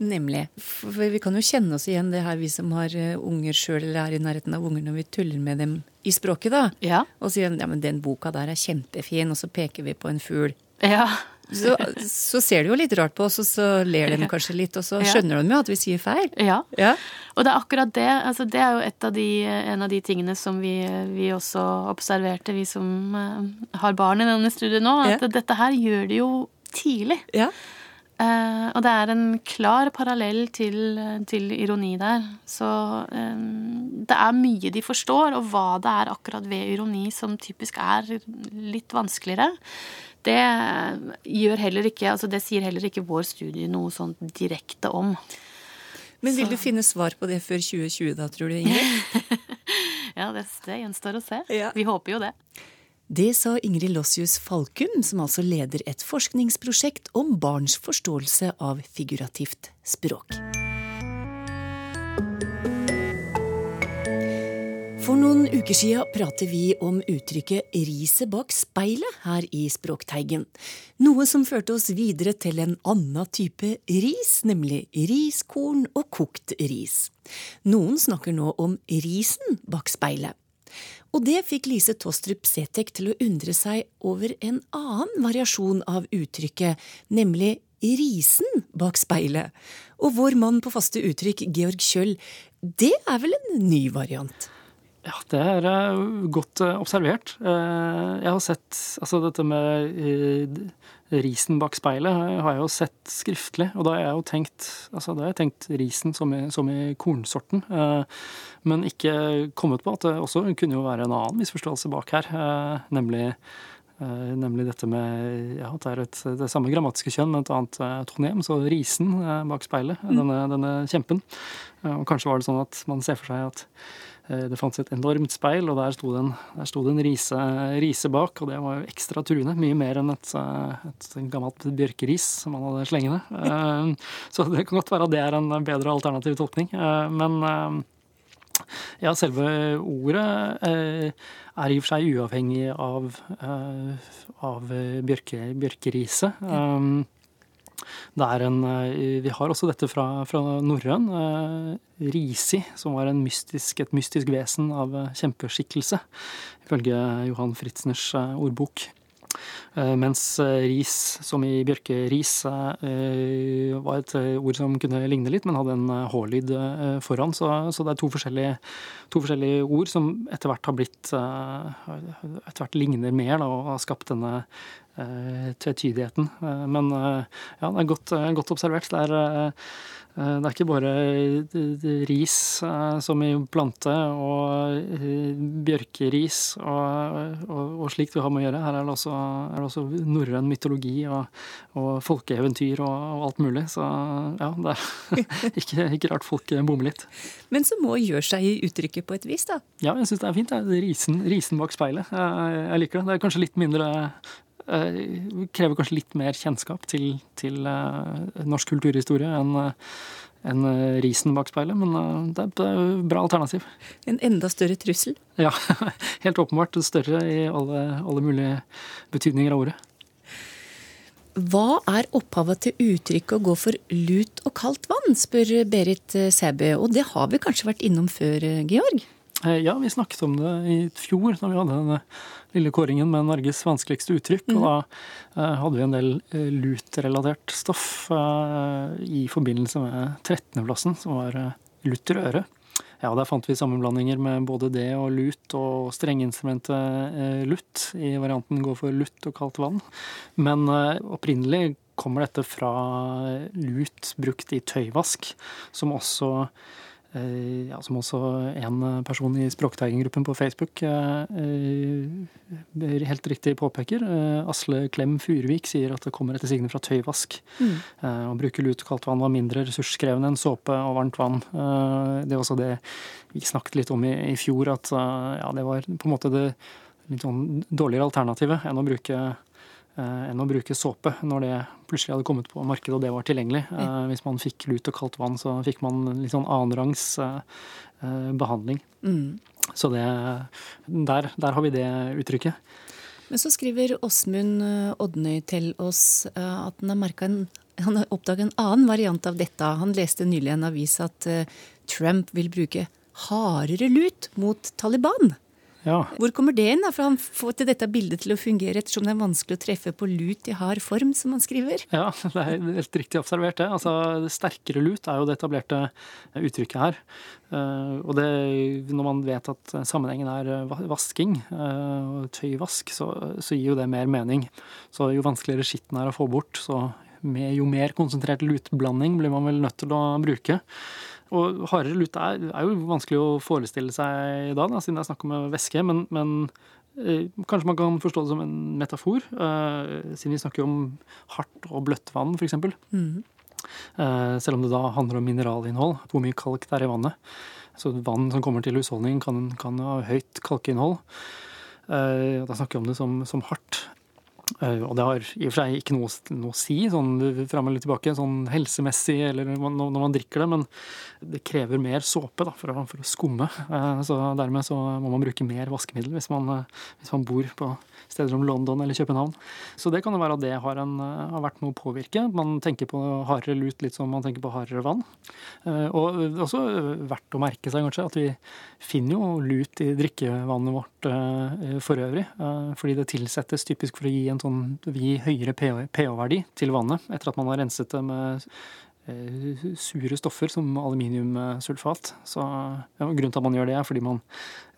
Nemlig. 0.02 0.48
For 0.58 1.12
vi 1.14 1.20
kan 1.22 1.36
jo 1.38 1.44
kjenne 1.46 1.78
oss 1.78 1.86
igjen 1.90 2.10
det 2.14 2.24
her, 2.26 2.40
vi 2.40 2.50
som 2.50 2.72
har 2.74 2.94
eh, 2.98 3.14
unger 3.18 3.54
sjøl 3.58 3.84
eller 3.84 4.08
er 4.08 4.18
i 4.18 4.22
nærheten 4.24 4.56
av 4.58 4.64
unger, 4.66 4.82
når 4.88 4.96
vi 4.98 5.10
tuller 5.18 5.42
med 5.42 5.62
dem 5.62 5.76
i 6.02 6.14
språket, 6.16 6.56
da. 6.56 6.64
Ja. 6.82 7.04
Og 7.22 7.34
sier 7.34 7.54
ja, 7.54 7.68
men 7.70 7.84
den 7.84 8.00
boka 8.02 8.32
der 8.34 8.50
er 8.50 8.58
kjempefin, 8.58 9.30
og 9.30 9.38
så 9.38 9.52
peker 9.52 9.86
vi 9.86 9.94
på 9.94 10.10
en 10.10 10.22
fugl. 10.24 10.56
Ja. 10.82 11.06
Så, 11.52 11.76
så, 12.08 12.40
ser 12.40 12.64
de 12.64 12.72
jo 12.72 12.78
litt 12.80 12.94
rart 12.96 13.14
på 13.14 13.26
oss, 13.28 13.38
og 13.44 13.46
så 13.46 13.66
ler 13.84 14.14
de 14.16 14.30
kanskje 14.32 14.56
litt, 14.56 14.78
og 14.80 14.86
så 14.88 15.02
skjønner 15.04 15.42
de 15.42 15.52
jo 15.52 15.60
at 15.60 15.70
vi 15.70 15.78
sier 15.78 16.00
feil. 16.02 16.30
Ja. 16.40 16.62
ja. 16.80 16.94
Og 17.36 17.44
det 17.44 17.52
er 17.52 17.60
akkurat 17.60 17.92
det. 17.94 18.08
Altså, 18.08 18.48
det 18.48 18.62
er 18.64 18.78
jo 18.78 18.88
av 18.88 19.14
de, 19.18 19.28
en 19.74 19.84
av 19.84 19.92
de 19.92 20.00
tingene 20.06 20.36
som 20.40 20.62
vi, 20.64 20.78
vi, 21.12 21.28
også 21.36 21.66
observerte, 21.92 22.56
vi 22.56 22.64
som 22.70 22.88
uh, 23.14 23.44
har 23.84 24.00
barn 24.00 24.24
i 24.24 24.30
denne 24.30 24.54
studien 24.54 24.88
nå, 24.88 24.96
at 25.04 25.28
ja. 25.28 25.32
dette 25.36 25.60
her 25.60 25.76
gjør 25.76 26.10
de 26.10 26.22
jo 26.24 26.32
tidlig. 26.72 27.20
Ja. 27.36 27.52
Uh, 28.22 28.70
og 28.76 28.84
det 28.86 28.92
er 28.92 29.12
en 29.14 29.26
klar 29.48 29.90
parallell 29.96 30.44
til, 30.54 31.00
til 31.30 31.50
ironi 31.56 31.96
der. 31.98 32.28
Så 32.46 32.68
um, 33.10 34.04
det 34.06 34.18
er 34.18 34.38
mye 34.38 34.72
de 34.74 34.84
forstår, 34.86 35.34
og 35.40 35.48
hva 35.50 35.80
det 35.82 35.94
er 36.04 36.12
akkurat 36.14 36.46
ved 36.52 36.76
ironi 36.76 37.08
som 37.16 37.34
typisk 37.42 37.80
er 37.82 38.20
litt 38.52 38.94
vanskeligere. 38.94 39.50
Det 40.22 40.38
gjør 41.26 41.64
heller 41.64 41.88
ikke, 41.90 42.12
altså 42.12 42.30
det 42.30 42.44
sier 42.46 42.62
heller 42.62 42.84
ikke 42.86 43.02
vår 43.08 43.26
studie 43.26 43.70
noe 43.72 43.90
sånn 43.94 44.14
direkte 44.38 44.92
om. 44.94 45.16
Men 46.22 46.36
vil 46.38 46.46
Så. 46.46 46.52
du 46.54 46.62
finne 46.62 46.84
svar 46.86 47.16
på 47.18 47.26
det 47.30 47.40
før 47.42 47.58
2020 47.58 48.14
da, 48.20 48.28
tror 48.30 48.54
du, 48.54 48.60
Ingrid? 48.60 49.50
ja, 50.20 50.30
det, 50.36 50.46
det 50.68 50.78
gjenstår 50.84 51.18
å 51.18 51.24
se. 51.26 51.42
Ja. 51.50 51.72
Vi 51.74 51.88
håper 51.88 52.14
jo 52.14 52.22
det. 52.22 52.36
Det 53.12 53.34
sa 53.36 53.58
Ingrid 53.60 53.92
Lossius 53.92 54.38
Falkum, 54.40 55.02
som 55.04 55.20
altså 55.20 55.44
leder 55.44 55.82
et 55.84 56.00
forskningsprosjekt 56.00 57.10
om 57.12 57.34
barns 57.44 57.74
forståelse 57.84 58.54
av 58.64 58.80
figurativt 58.88 59.68
språk. 59.84 60.32
For 65.04 65.20
noen 65.20 65.44
uker 65.52 65.76
siden 65.76 66.08
prater 66.16 66.48
vi 66.48 66.72
om 66.80 67.02
uttrykket 67.04 67.76
'riset 67.76 68.32
bak 68.32 68.56
speilet' 68.56 69.20
her 69.28 69.44
i 69.52 69.68
Språkteigen. 69.68 70.46
Noe 71.04 71.26
som 71.28 71.44
førte 71.44 71.76
oss 71.76 71.90
videre 71.92 72.32
til 72.32 72.64
en 72.64 72.78
annen 72.86 73.28
type 73.28 73.76
ris, 73.90 74.46
nemlig 74.48 74.88
riskorn 74.96 75.84
og 75.96 76.08
kokt 76.12 76.56
ris. 76.62 77.12
Noen 77.66 78.00
snakker 78.00 78.32
nå 78.32 78.56
om 78.58 78.80
risen 78.88 79.60
bak 79.68 79.90
speilet. 79.90 80.38
Og 81.12 81.26
det 81.28 81.42
fikk 81.48 81.68
Lise 81.68 81.96
Tostrup 82.00 82.48
Setek 82.48 82.94
til 82.96 83.12
å 83.12 83.18
undre 83.24 83.56
seg 83.56 83.90
over 84.08 84.32
en 84.40 84.62
annen 84.76 85.26
variasjon 85.26 85.84
av 85.90 86.08
uttrykket, 86.16 86.80
nemlig 87.12 87.58
risen 87.82 88.64
bak 88.78 89.00
speilet. 89.00 89.52
Og 90.00 90.16
vår 90.16 90.38
mann 90.40 90.62
på 90.64 90.72
faste 90.74 91.02
uttrykk, 91.04 91.48
Georg 91.52 91.84
Kjøll, 91.84 92.16
det 92.62 92.94
er 93.10 93.22
vel 93.24 93.36
en 93.36 93.64
ny 93.66 93.88
variant? 93.94 94.50
Ja, 95.02 95.16
det 95.34 95.40
er 95.42 95.66
eh, 95.66 96.00
godt 96.30 96.62
eh, 96.62 96.78
observert. 96.78 97.34
Eh, 97.42 98.12
jeg 98.22 98.30
har 98.30 98.42
sett 98.44 98.78
altså 99.02 99.22
dette 99.24 99.46
med 99.48 100.60
risen 101.12 101.58
bak 101.60 101.76
speilet 101.76 102.14
har 102.40 102.54
jeg 102.54 102.62
jo 102.62 102.68
sett 102.72 103.10
skriftlig, 103.12 103.66
og 103.76 103.84
da 103.84 103.98
har 103.98 104.04
jeg 104.06 104.14
jo 104.14 104.22
tenkt 104.30 104.68
altså 104.96 105.12
da 105.12 105.26
har 105.26 105.34
jeg 105.34 105.40
tenkt 105.42 105.66
risen 105.82 106.14
som 106.16 106.32
i, 106.38 106.46
som 106.56 106.70
i 106.72 106.94
kornsorten, 106.96 107.66
men 108.64 108.86
ikke 108.88 109.50
kommet 109.60 109.84
på 109.84 109.92
at 109.92 110.06
det 110.06 110.14
også 110.24 110.46
kunne 110.56 110.78
jo 110.78 110.86
være 110.86 111.10
en 111.10 111.18
annen 111.18 111.42
misforståelse 111.42 111.92
bak 111.92 112.16
her, 112.16 112.32
nemlig 112.96 113.34
Nemlig 114.02 114.64
dette 114.66 114.88
med 114.90 115.60
ja, 115.60 115.68
at 115.68 115.84
det 115.84 115.92
er 115.92 116.00
et, 116.02 116.20
det 116.40 116.48
samme 116.50 116.72
grammatiske 116.74 117.12
kjønn, 117.14 117.36
men 117.36 117.44
et 117.44 117.52
annet 117.54 118.08
tonem. 118.10 118.40
Så 118.42 118.56
risen 118.66 119.12
bak 119.46 119.62
speilet, 119.68 120.02
mm. 120.02 120.16
denne, 120.18 120.40
denne 120.50 120.72
kjempen. 120.90 121.20
Og 121.86 122.02
kanskje 122.10 122.32
var 122.32 122.42
det 122.42 122.48
sånn 122.48 122.64
at 122.64 122.80
man 122.90 123.06
ser 123.06 123.20
for 123.20 123.30
seg 123.30 123.52
at 123.52 123.62
det 124.30 124.58
fantes 124.60 124.84
et 124.84 124.92
enormt 124.96 125.34
speil, 125.34 125.70
og 125.72 125.80
der 125.80 125.96
sto 125.96 126.12
det 126.14 126.22
en, 126.22 126.32
sto 126.70 126.84
det 126.86 126.94
en 126.94 127.04
rise, 127.04 127.38
rise, 127.84 128.12
bak. 128.14 128.44
Og 128.44 128.52
det 128.52 128.60
var 128.64 128.80
jo 128.80 128.90
ekstra 128.90 129.24
truende. 129.28 129.56
Mye 129.60 129.78
mer 129.78 130.02
enn 130.02 130.14
et, 130.14 130.34
eh, 130.38 130.86
et 130.92 131.08
gammelt 131.32 131.66
bjørkeris 131.66 132.28
som 132.44 132.56
man 132.56 132.68
hadde 132.70 132.90
slengende. 132.92 133.22
Eh, 133.42 134.12
så 134.32 134.46
det 134.48 134.68
kan 134.68 134.80
godt 134.80 134.94
være 134.94 135.10
at 135.10 135.16
det 135.16 135.24
er 135.24 135.40
en 135.40 135.50
bedre 135.68 135.96
alternativ 135.96 136.38
tolkning. 136.40 136.70
Men 136.72 137.42
ja, 139.02 139.14
selve 139.18 139.48
ordet 139.80 140.26
er 140.62 141.74
i 141.74 141.80
og 141.80 141.84
for 141.84 141.96
seg 141.96 142.12
uavhengig 142.14 142.70
av, 142.72 143.10
av 144.52 144.76
bjørke, 145.08 145.52
bjørkeriset. 145.60 146.46
En, 148.20 148.64
eh, 148.64 149.22
vi 149.22 149.30
har 149.30 149.50
også 149.50 149.70
dette 149.70 149.88
fra, 149.90 150.24
fra 150.26 150.62
norrøn. 150.62 151.10
Eh, 151.10 152.08
Risi, 152.12 152.64
som 152.76 152.96
var 152.98 153.12
mystisk, 153.14 153.80
et 153.80 153.94
mystisk 153.94 154.32
vesen 154.34 154.72
av 154.72 154.96
eh, 154.96 155.12
kjempeskikkelse, 155.14 156.00
ifølge 156.66 156.98
Johan 157.30 157.56
Fritzners 157.56 158.12
ordbok. 158.16 158.90
Mens 159.72 160.20
ris, 160.44 160.94
som 161.24 161.46
i 161.48 161.62
bjørkeris, 161.64 162.32
var 162.44 164.02
et 164.02 164.12
ord 164.20 164.58
som 164.58 164.74
kunne 164.76 165.00
ligne 165.08 165.32
litt, 165.32 165.46
men 165.48 165.56
hadde 165.56 165.78
en 165.78 165.94
H-lyd 166.12 166.52
foran. 167.06 167.32
Så, 167.32 167.48
det 167.80 167.94
er 167.94 168.02
to 168.02 168.10
forskjellige, 168.12 168.58
to 169.16 169.22
forskjellige, 169.24 169.64
ord 169.64 169.88
som 169.88 170.10
etter 170.36 170.52
hvert 170.52 170.68
har 170.68 170.76
blitt 170.76 171.14
Etter 171.16 172.66
hvert 172.66 172.76
ligner 172.76 173.16
mer 173.16 173.40
da, 173.40 173.48
og 173.48 173.72
har 173.72 173.80
skapt 173.80 174.12
denne 174.12 174.42
tvetydigheten. 175.62 176.30
Eh, 176.42 176.68
men 176.68 176.92
eh, 176.92 177.24
ja, 177.62 177.72
det 177.72 177.84
er 177.84 177.90
godt, 177.90 178.14
godt 178.38 178.54
observert. 178.58 178.90
Det 178.92 179.02
er, 179.08 179.58
det 180.12 180.44
er 180.44 180.52
ikke 180.52 180.68
bare 180.68 180.90
ris 182.10 182.34
som 183.00 183.22
i 183.24 183.30
plante 183.48 183.94
og 184.12 184.82
bjørkeris 185.64 186.40
og, 186.60 187.46
og, 187.48 187.78
og 187.86 187.94
slikt 187.94 188.18
vi 188.18 188.24
har 188.26 188.34
med 188.34 188.44
å 188.44 188.46
gjøre. 188.50 188.64
Her 188.66 188.80
er 188.82 188.90
det 188.90 188.96
også, 188.98 189.14
er 189.56 189.70
også 189.70 189.86
norrøn 189.88 190.52
mytologi 190.52 190.98
og, 191.08 191.42
og 191.80 192.04
folkeeventyr 192.04 192.84
og, 192.84 192.92
og, 192.92 193.26
alt 193.30 193.42
mulig. 193.48 193.66
Så 193.72 193.88
ja, 194.42 194.52
det 194.52 194.76
er 194.76 195.24
ikke, 195.64 195.88
ikke 195.96 196.12
rart 196.12 196.28
folk 196.28 196.52
bommer 196.60 196.92
litt. 196.92 197.08
Men 197.56 197.64
så 197.68 197.80
må 197.80 197.96
gjøre 198.02 198.28
seg 198.34 198.44
i 198.44 198.58
uttrykket 198.68 199.08
på 199.08 199.16
et 199.16 199.32
vis, 199.32 199.48
da? 199.48 199.62
Ja, 199.80 199.96
jeg 199.96 200.12
syns 200.12 200.26
det 200.26 200.34
er 200.34 200.40
fint. 200.42 200.52
Det 200.52 200.76
er 200.76 200.90
risen, 200.90 201.24
risen 201.24 201.62
bak 201.62 201.72
speilet. 201.72 202.12
Jeg, 202.12 202.64
jeg 202.68 202.84
liker 202.84 203.00
det. 203.00 203.08
Det 203.08 203.16
er 203.16 203.28
kanskje 203.30 203.46
litt 203.48 203.62
mindre 203.64 203.94
Eh, 203.94 204.51
krever 204.72 205.78
kanskje 205.78 206.00
litt 206.00 206.18
mer 206.20 206.38
kjennskap 206.38 206.88
til, 206.90 207.16
til 207.40 207.62
eh, 207.68 208.44
norsk 208.48 208.76
kulturhistorie 208.76 209.32
enn 209.42 209.72
enn 210.42 210.64
risen 211.06 211.36
bak 211.38 211.52
speilet, 211.52 211.78
men 211.78 212.32
det 212.34 212.42
er 212.42 212.48
et 212.50 213.04
bra 213.06 213.22
alternativ. 213.22 213.62
En 214.10 214.16
enda 214.26 214.50
større 214.50 214.74
trussel? 214.82 215.14
Ja, 215.38 215.52
helt 216.24 216.42
åpenbart 216.42 216.80
større 216.82 217.20
i 217.30 217.44
alle, 217.46 217.84
alle 218.02 218.24
mulige 218.26 218.56
betydninger 219.14 219.54
av 219.54 219.62
ordet. 219.62 219.76
Hva 221.38 221.78
er 221.94 222.10
opphavet 222.18 222.66
til 222.66 222.90
uttrykket 222.96 223.38
å 223.38 223.44
gå 223.52 223.54
for 223.68 223.78
lut 223.94 224.42
og 224.42 224.56
kaldt 224.58 224.90
vann, 224.90 225.14
spør 225.14 225.62
Berit 225.70 226.18
Sæbø. 226.34 226.74
Og 226.82 226.98
det 226.98 227.06
har 227.14 227.30
vi 227.30 227.44
kanskje 227.46 227.70
vært 227.70 227.86
innom 227.86 228.10
før, 228.10 228.42
Georg? 228.66 229.06
Ja, 229.42 229.74
vi 229.80 229.90
snakket 229.90 230.22
om 230.24 230.36
det 230.38 230.50
i 230.70 230.78
fjor, 230.94 231.34
da 231.40 231.48
vi 231.50 231.58
hadde 231.58 231.74
denne 231.74 232.00
lille 232.54 232.72
kåringen 232.74 233.10
med 233.10 233.26
Norges 233.26 233.64
vanskeligste 233.66 234.14
uttrykk. 234.20 234.52
Og 234.54 234.62
da 234.62 234.74
eh, 234.78 235.56
hadde 235.64 235.80
vi 235.80 235.86
en 235.86 235.96
del 235.96 236.10
eh, 236.30 236.50
lut-relatert 236.54 237.54
stoff 237.56 237.86
eh, 238.14 239.00
i 239.02 239.24
forbindelse 239.32 239.82
med 239.82 240.28
13.-plassen, 240.28 240.94
som 241.02 241.18
var 241.18 241.38
eh, 241.40 241.56
lutter 241.90 242.22
øre. 242.22 242.44
Ja, 243.02 243.16
Der 243.18 243.26
fant 243.26 243.50
vi 243.50 243.58
sammenblandinger 243.58 244.22
med 244.22 244.46
både 244.46 244.70
det 244.70 244.92
og 244.94 245.10
lut 245.16 245.56
og 245.58 245.90
strengeinstrumentet 245.98 247.18
eh, 247.18 247.42
lutt 247.50 247.88
i 247.98 248.14
varianten 248.22 248.62
gå 248.62 248.76
for 248.78 248.94
lutt 248.94 249.26
og 249.26 249.38
kaldt 249.40 249.58
vann. 249.64 249.82
Men 250.38 250.70
eh, 250.70 251.02
opprinnelig 251.02 251.80
kommer 251.98 252.28
dette 252.28 252.46
fra 252.46 252.76
lut 253.58 254.14
brukt 254.22 254.54
i 254.54 254.62
tøyvask, 254.62 255.34
som 255.74 255.98
også 255.98 256.32
Eh, 256.42 256.91
ja, 257.12 257.78
som 257.84 257.98
også 258.00 258.20
en 258.56 259.04
person 259.04 259.34
i 259.36 259.50
Språkteigen-gruppen 259.52 260.24
på 260.24 260.36
Facebook 260.38 260.84
eh, 260.88 261.26
eh, 261.44 263.04
helt 263.08 263.28
riktig 263.28 263.58
påpeker. 263.60 264.06
Asle 264.50 264.86
Klem 264.96 265.18
Furvik 265.20 265.68
sier 265.68 265.92
at 265.92 266.08
det 266.08 266.14
kommer 266.16 266.38
etter 266.38 266.48
sigende 266.48 266.72
fra 266.72 266.80
tøyvask. 266.84 267.36
Mm. 267.60 267.76
Å 268.32 268.38
bruke 268.40 268.64
lut 268.64 268.86
og 268.86 268.94
kaldt 268.94 269.10
vann 269.10 269.24
var 269.24 269.34
mindre 269.34 269.66
ressurskrevende 269.68 270.32
enn 270.32 270.40
såpe 270.40 270.72
og 270.72 270.96
varmt 271.02 271.20
vann. 271.20 271.42
Det 271.52 272.32
er 272.32 272.40
også 272.40 272.60
det 272.60 272.74
vi 273.36 273.44
snakket 273.44 273.82
litt 273.82 273.92
om 273.92 274.08
i, 274.08 274.14
i 274.32 274.40
fjor, 274.40 274.72
at 274.72 274.92
ja, 274.92 275.52
det 275.56 275.68
var 275.68 275.84
på 275.88 276.08
en 276.08 276.16
måte 276.16 276.32
det 276.32 276.48
litt 277.12 277.24
sånn 277.26 277.64
dårligere 277.68 278.08
alternativet 278.08 278.68
enn 278.68 278.80
å 278.80 278.88
bruke 278.88 279.20
Eh, 279.20 279.51
enn 280.02 280.42
å 280.42 280.48
bruke 280.50 280.76
såpe 280.78 281.14
når 281.26 281.46
det 281.46 281.56
plutselig 281.90 282.16
hadde 282.16 282.28
kommet 282.28 282.50
på 282.52 282.64
markedet 282.68 282.98
og 282.98 283.04
det 283.04 283.12
var 283.14 283.26
tilgjengelig. 283.28 283.64
Eh, 283.72 284.04
hvis 284.12 284.24
man 284.26 284.40
fikk 284.42 284.68
lut 284.72 284.90
og 284.92 284.98
kaldt 284.98 285.20
vann, 285.22 285.38
så 285.42 285.58
fikk 285.66 285.82
man 285.86 286.04
litt 286.22 286.34
sånn 286.34 286.48
annenrangs 286.48 287.06
eh, 287.24 287.42
behandling. 288.38 288.82
Mm. 289.06 289.40
Så 289.78 289.92
det, 289.94 290.06
der, 290.88 291.32
der, 291.36 291.58
har 291.58 291.66
vi 291.66 291.74
det 291.74 291.88
uttrykket. 292.22 292.78
Men 293.32 293.40
så 293.40 293.52
skriver 293.54 293.96
Åsmund 294.04 294.64
Odnøy 295.00 295.40
til 295.48 295.70
oss 295.80 296.26
at 296.36 296.82
han 296.84 297.06
har, 297.06 297.14
en, 297.24 297.38
han 297.80 298.00
har 298.02 298.10
oppdaget 298.12 298.50
en 298.50 298.58
annen 298.60 298.90
variant 298.90 299.30
av 299.30 299.38
dette. 299.40 299.70
Han 299.80 299.94
leste 299.96 300.28
nylig 300.28 300.52
en 300.58 300.68
avis 300.68 300.98
at 301.00 301.30
Trump 301.88 302.34
vil 302.36 302.52
bruke 302.52 302.90
hardere 303.30 303.88
lut 303.94 304.28
mot 304.36 304.74
Taliban. 304.76 305.38
Ja. 305.88 306.04
Hvor 306.22 306.34
kommer 306.36 306.54
det 306.56 306.68
inn? 306.74 306.84
da? 306.86 306.92
For 306.94 307.08
han 307.10 307.18
får 307.18 307.58
til 307.58 307.70
dette 307.72 307.88
bildet 307.92 308.24
til 308.24 308.36
å 308.36 308.40
fungere 308.40 308.82
ettersom 308.82 309.08
det 309.08 309.16
er 309.16 309.22
vanskelig 309.22 309.58
å 309.58 309.62
treffe 309.64 309.94
på 309.98 310.10
lut 310.10 310.50
i 310.52 310.56
hard 310.58 310.82
form, 310.84 311.14
som 311.18 311.34
han 311.36 311.44
skriver. 311.44 311.86
Ja, 311.94 312.10
det 312.36 312.44
er 312.44 312.66
helt 312.78 313.00
riktig 313.02 313.22
observert, 313.22 313.58
det. 313.62 313.70
Altså, 313.74 313.94
sterkere 314.32 314.84
lut 314.84 315.10
er 315.10 315.22
jo 315.22 315.28
det 315.30 315.38
etablerte 315.40 315.84
uttrykket 316.38 316.80
her. 316.84 317.00
Eh, 317.52 317.96
og 318.06 318.16
det, 318.20 318.30
når 318.94 319.10
man 319.10 319.24
vet 319.26 319.52
at 319.52 319.76
sammenhengen 319.90 320.30
er 320.32 320.70
vasking, 320.92 321.40
eh, 321.50 322.18
tøyvask, 322.38 322.94
så, 322.94 323.12
så 323.42 323.58
gir 323.58 323.74
jo 323.74 323.80
det 323.80 323.90
mer 323.92 324.10
mening. 324.12 324.46
Så 324.94 325.10
jo 325.16 325.26
vanskeligere 325.26 325.66
skitten 325.68 326.02
er 326.02 326.12
å 326.12 326.16
få 326.16 326.30
bort, 326.32 326.62
så 326.62 326.92
med, 327.22 327.54
jo 327.58 327.66
mer 327.70 327.94
konsentrert 327.98 328.44
lutblanding 328.46 329.18
blir 329.20 329.34
man 329.34 329.50
vel 329.50 329.62
nødt 329.64 329.82
til 329.82 329.94
å 329.94 330.02
bruke. 330.22 330.62
Og 331.32 331.64
hardere 331.72 331.96
lut 331.96 332.18
er, 332.20 332.42
er, 332.52 332.68
jo 332.68 332.76
vanskelig 332.90 333.20
å 333.20 333.28
forestille 333.44 333.94
seg 333.96 334.52
da, 334.58 334.68
da 334.68 334.82
siden 334.84 335.00
det 335.00 335.06
er 335.06 335.10
snakk 335.12 335.26
om 335.28 335.36
væske. 335.54 335.84
Men, 335.88 336.04
men 336.12 336.34
eh, 337.00 337.30
kanskje 337.48 337.70
man 337.70 337.80
kan 337.80 338.00
forstå 338.04 338.26
det 338.26 338.34
som 338.34 338.44
en 338.44 338.58
metafor, 338.82 339.24
eh, 339.32 339.94
siden 340.12 340.36
vi 340.36 340.42
snakker 340.44 340.66
om 340.66 340.76
hardt 341.38 341.70
og 341.72 341.86
bløtt 341.88 342.12
vann, 342.16 342.36
f.eks. 342.36 342.58
Mm. 342.92 343.24
Eh, 343.96 344.36
selv 344.44 344.58
om 344.58 344.66
det 344.66 344.74
da 344.74 344.84
handler 344.98 345.22
om 345.22 345.30
mineralinnhold, 345.30 345.98
hvor 346.12 346.24
mye 346.24 346.38
kalk 346.38 346.68
det 346.68 346.78
er 346.78 346.88
i 346.88 346.92
vannet. 346.92 347.32
Så 347.80 347.94
vann 348.04 348.28
som 348.34 348.44
kommer 348.44 348.64
til 348.66 348.76
husholdningen, 348.78 349.24
kan, 349.24 349.48
kan 349.62 349.80
ha 349.80 350.02
høyt 350.10 350.44
kalkinnhold. 350.44 351.00
Eh, 351.88 352.44
da 352.48 352.58
snakker 352.58 352.78
vi 352.78 352.84
om 352.84 352.92
det 352.92 353.00
som, 353.00 353.22
som 353.30 353.44
hardt. 353.48 353.86
Eh, 354.60 354.82
og 354.84 354.96
det 354.98 355.06
har 355.06 355.24
i 355.38 355.48
og 355.48 355.54
for 355.54 355.62
seg 355.62 355.78
ikke 355.80 355.96
noe, 355.96 356.10
noe 356.36 356.52
å 356.52 356.58
si 356.58 356.78
sånn 356.92 357.14
fram 357.50 357.70
eller 357.70 357.84
tilbake, 357.84 358.14
sånn 358.18 358.44
helsemessig 358.52 359.20
eller 359.30 359.48
når 359.56 360.00
man 360.00 360.16
drikker 360.16 360.44
det, 360.44 360.50
men 360.54 360.66
det 361.34 361.44
krever 361.48 361.82
mer 361.82 362.04
såpe 362.06 362.48
da, 362.48 362.54
for, 362.58 362.74
å, 362.74 362.86
for 362.90 363.04
å 363.04 363.08
skumme. 363.08 363.48
Eh, 363.48 364.02
så 364.08 364.18
dermed 364.40 364.68
så 364.68 364.78
må 365.02 365.14
man 365.14 365.24
bruke 365.24 365.48
mer 365.48 365.72
vaskemiddel 365.72 366.16
hvis 366.18 366.32
man, 366.34 366.50
eh, 366.58 366.82
hvis 367.02 367.14
man 367.16 367.26
bor 367.28 367.48
på 367.62 367.72
steder 368.12 368.32
som 368.34 368.44
London 368.46 368.84
eller 368.84 368.98
København. 368.98 369.34
Så 369.80 369.92
det 369.94 370.02
kan 370.04 370.16
jo 370.16 370.22
være 370.22 370.38
at 370.38 370.44
det 370.44 370.56
har, 370.64 370.82
en, 370.82 370.98
har 371.00 371.46
vært 371.46 371.62
noe 371.64 371.72
å 371.72 371.78
påvirke. 371.78 372.26
Man 372.36 372.58
tenker 372.64 372.90
på 372.90 373.00
hardere 373.30 373.56
lut 373.60 373.86
litt 373.86 373.96
som 373.96 374.10
man 374.12 374.26
tenker 374.26 374.44
på 374.44 374.52
hardere 374.52 374.84
vann. 374.84 375.04
Og 375.96 376.18
også 376.44 376.60
verdt 377.08 377.38
å 377.38 377.42
merke 377.42 377.72
seg 377.72 377.86
kanskje 377.86 378.08
at 378.10 378.18
vi 378.18 378.26
finner 378.84 379.16
jo 379.16 379.30
lut 379.46 379.84
i 379.86 379.92
drikkevannet 379.96 380.76
vårt 380.76 381.10
for 381.86 382.02
øvrig, 382.02 382.26
fordi 382.82 382.98
det 382.98 383.08
tilsettes 383.14 383.66
typisk 383.68 384.02
for 384.02 384.10
å 384.10 384.14
gi 384.14 384.26
en 384.34 384.41
sånn, 384.42 384.62
gi 384.86 385.18
høyere 385.26 385.56
pH-verdi 385.56 386.44
til 386.58 386.74
vannet 386.76 387.12
etter 387.14 387.32
at 387.32 387.40
man 387.40 387.52
har 387.52 387.62
renset 387.64 387.92
det 387.94 388.02
med 388.06 388.48
eh, 389.10 389.76
sure 389.80 390.18
stoffer 390.18 390.52
som 390.52 390.78
aluminiumsulfat. 390.78 392.14
Så 392.28 392.42
ja, 392.42 393.08
Grunnen 393.08 393.32
til 393.32 393.40
at 393.40 393.46
man 393.46 393.56
gjør 393.58 393.70
det, 393.70 393.78
er 393.80 393.88
fordi 393.88 394.04
man, 394.06 394.22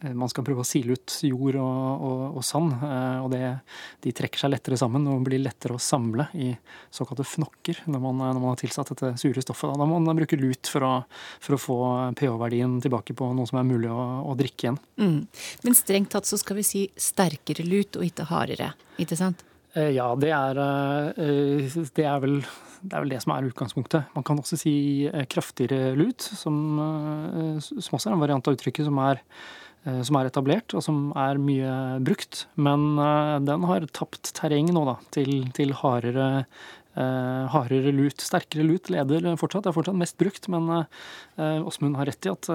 eh, 0.01 0.13
man 0.13 0.31
skal 0.31 0.45
prøve 0.47 0.63
å 0.63 0.67
sile 0.67 0.97
ut 0.97 1.15
jord 1.27 1.57
og, 1.61 2.03
og, 2.07 2.23
og 2.39 2.45
sand. 2.47 2.75
Eh, 2.77 3.19
og 3.23 3.29
det, 3.33 3.43
de 4.05 4.15
trekker 4.15 4.43
seg 4.43 4.53
lettere 4.53 4.79
sammen 4.79 5.07
og 5.11 5.25
blir 5.27 5.43
lettere 5.43 5.77
å 5.77 5.81
samle 5.81 6.29
i 6.33 6.51
såkalte 6.93 7.27
fnokker 7.27 7.83
når 7.87 8.03
man, 8.07 8.21
når 8.23 8.41
man 8.41 8.51
har 8.53 8.61
tilsatt 8.63 8.93
dette 8.93 9.13
sure 9.21 9.45
stoffet. 9.45 9.75
Da 9.79 9.87
må 9.89 9.99
man 9.99 10.19
bruke 10.19 10.39
lut 10.39 10.71
for 10.71 10.87
å, 10.87 10.93
for 11.43 11.57
å 11.57 11.61
få 11.61 11.79
pH-verdien 12.19 12.79
tilbake 12.83 13.15
på 13.17 13.31
noe 13.35 13.49
som 13.49 13.61
er 13.61 13.69
mulig 13.69 13.91
å, 13.91 14.03
å 14.27 14.37
drikke 14.39 14.69
igjen. 14.69 14.83
Mm. 15.01 15.19
Men 15.65 15.79
strengt 15.79 16.13
tatt 16.15 16.29
så 16.29 16.39
skal 16.41 16.59
vi 16.59 16.67
si 16.67 16.85
sterkere 16.99 17.65
lut 17.67 17.99
og 17.99 18.07
ikke 18.07 18.29
hardere, 18.31 18.73
ikke 19.01 19.19
sant? 19.19 19.43
Eh, 19.73 19.89
ja, 19.95 20.11
det 20.19 20.29
er, 20.29 20.59
eh, 20.61 21.79
det 21.97 22.05
er, 22.05 22.19
vel, 22.21 22.37
det 22.83 22.93
er 22.93 23.01
vel 23.01 23.13
det 23.15 23.21
som 23.23 23.33
er 23.33 23.49
utgangspunktet. 23.49 24.11
Man 24.13 24.25
kan 24.27 24.37
også 24.37 24.59
si 24.61 24.75
eh, 25.09 25.25
kraftigere 25.29 25.95
lut, 25.97 26.21
som, 26.21 26.59
som 27.63 27.97
også 27.97 28.11
er 28.11 28.15
en 28.17 28.21
variant 28.21 28.49
av 28.49 28.57
uttrykket 28.57 28.89
som 28.89 29.01
er, 29.01 29.23
som 29.83 30.15
er, 30.15 30.29
etablert, 30.29 30.71
og 30.77 30.83
som 30.85 31.09
er 31.19 31.41
mye 31.41 31.73
brukt. 32.05 32.45
Men 32.55 32.93
den 33.43 33.65
har 33.67 33.89
tapt 33.91 34.31
terreng 34.37 34.69
nå, 34.71 34.85
da, 34.87 34.93
til, 35.11 35.49
til 35.57 35.73
hardere, 35.75 36.45
hardere 36.95 37.91
lut. 37.91 38.23
Sterkere 38.23 38.63
lut 38.63 38.87
leder 38.93 39.27
fortsatt, 39.41 39.65
det 39.65 39.73
er 39.73 39.75
fortsatt 39.75 39.99
mest 39.99 40.15
brukt, 40.21 40.47
men 40.53 40.85
Åsmund 41.35 41.99
har 41.99 42.07
rett 42.07 42.29
i 42.29 42.31
at 42.31 42.47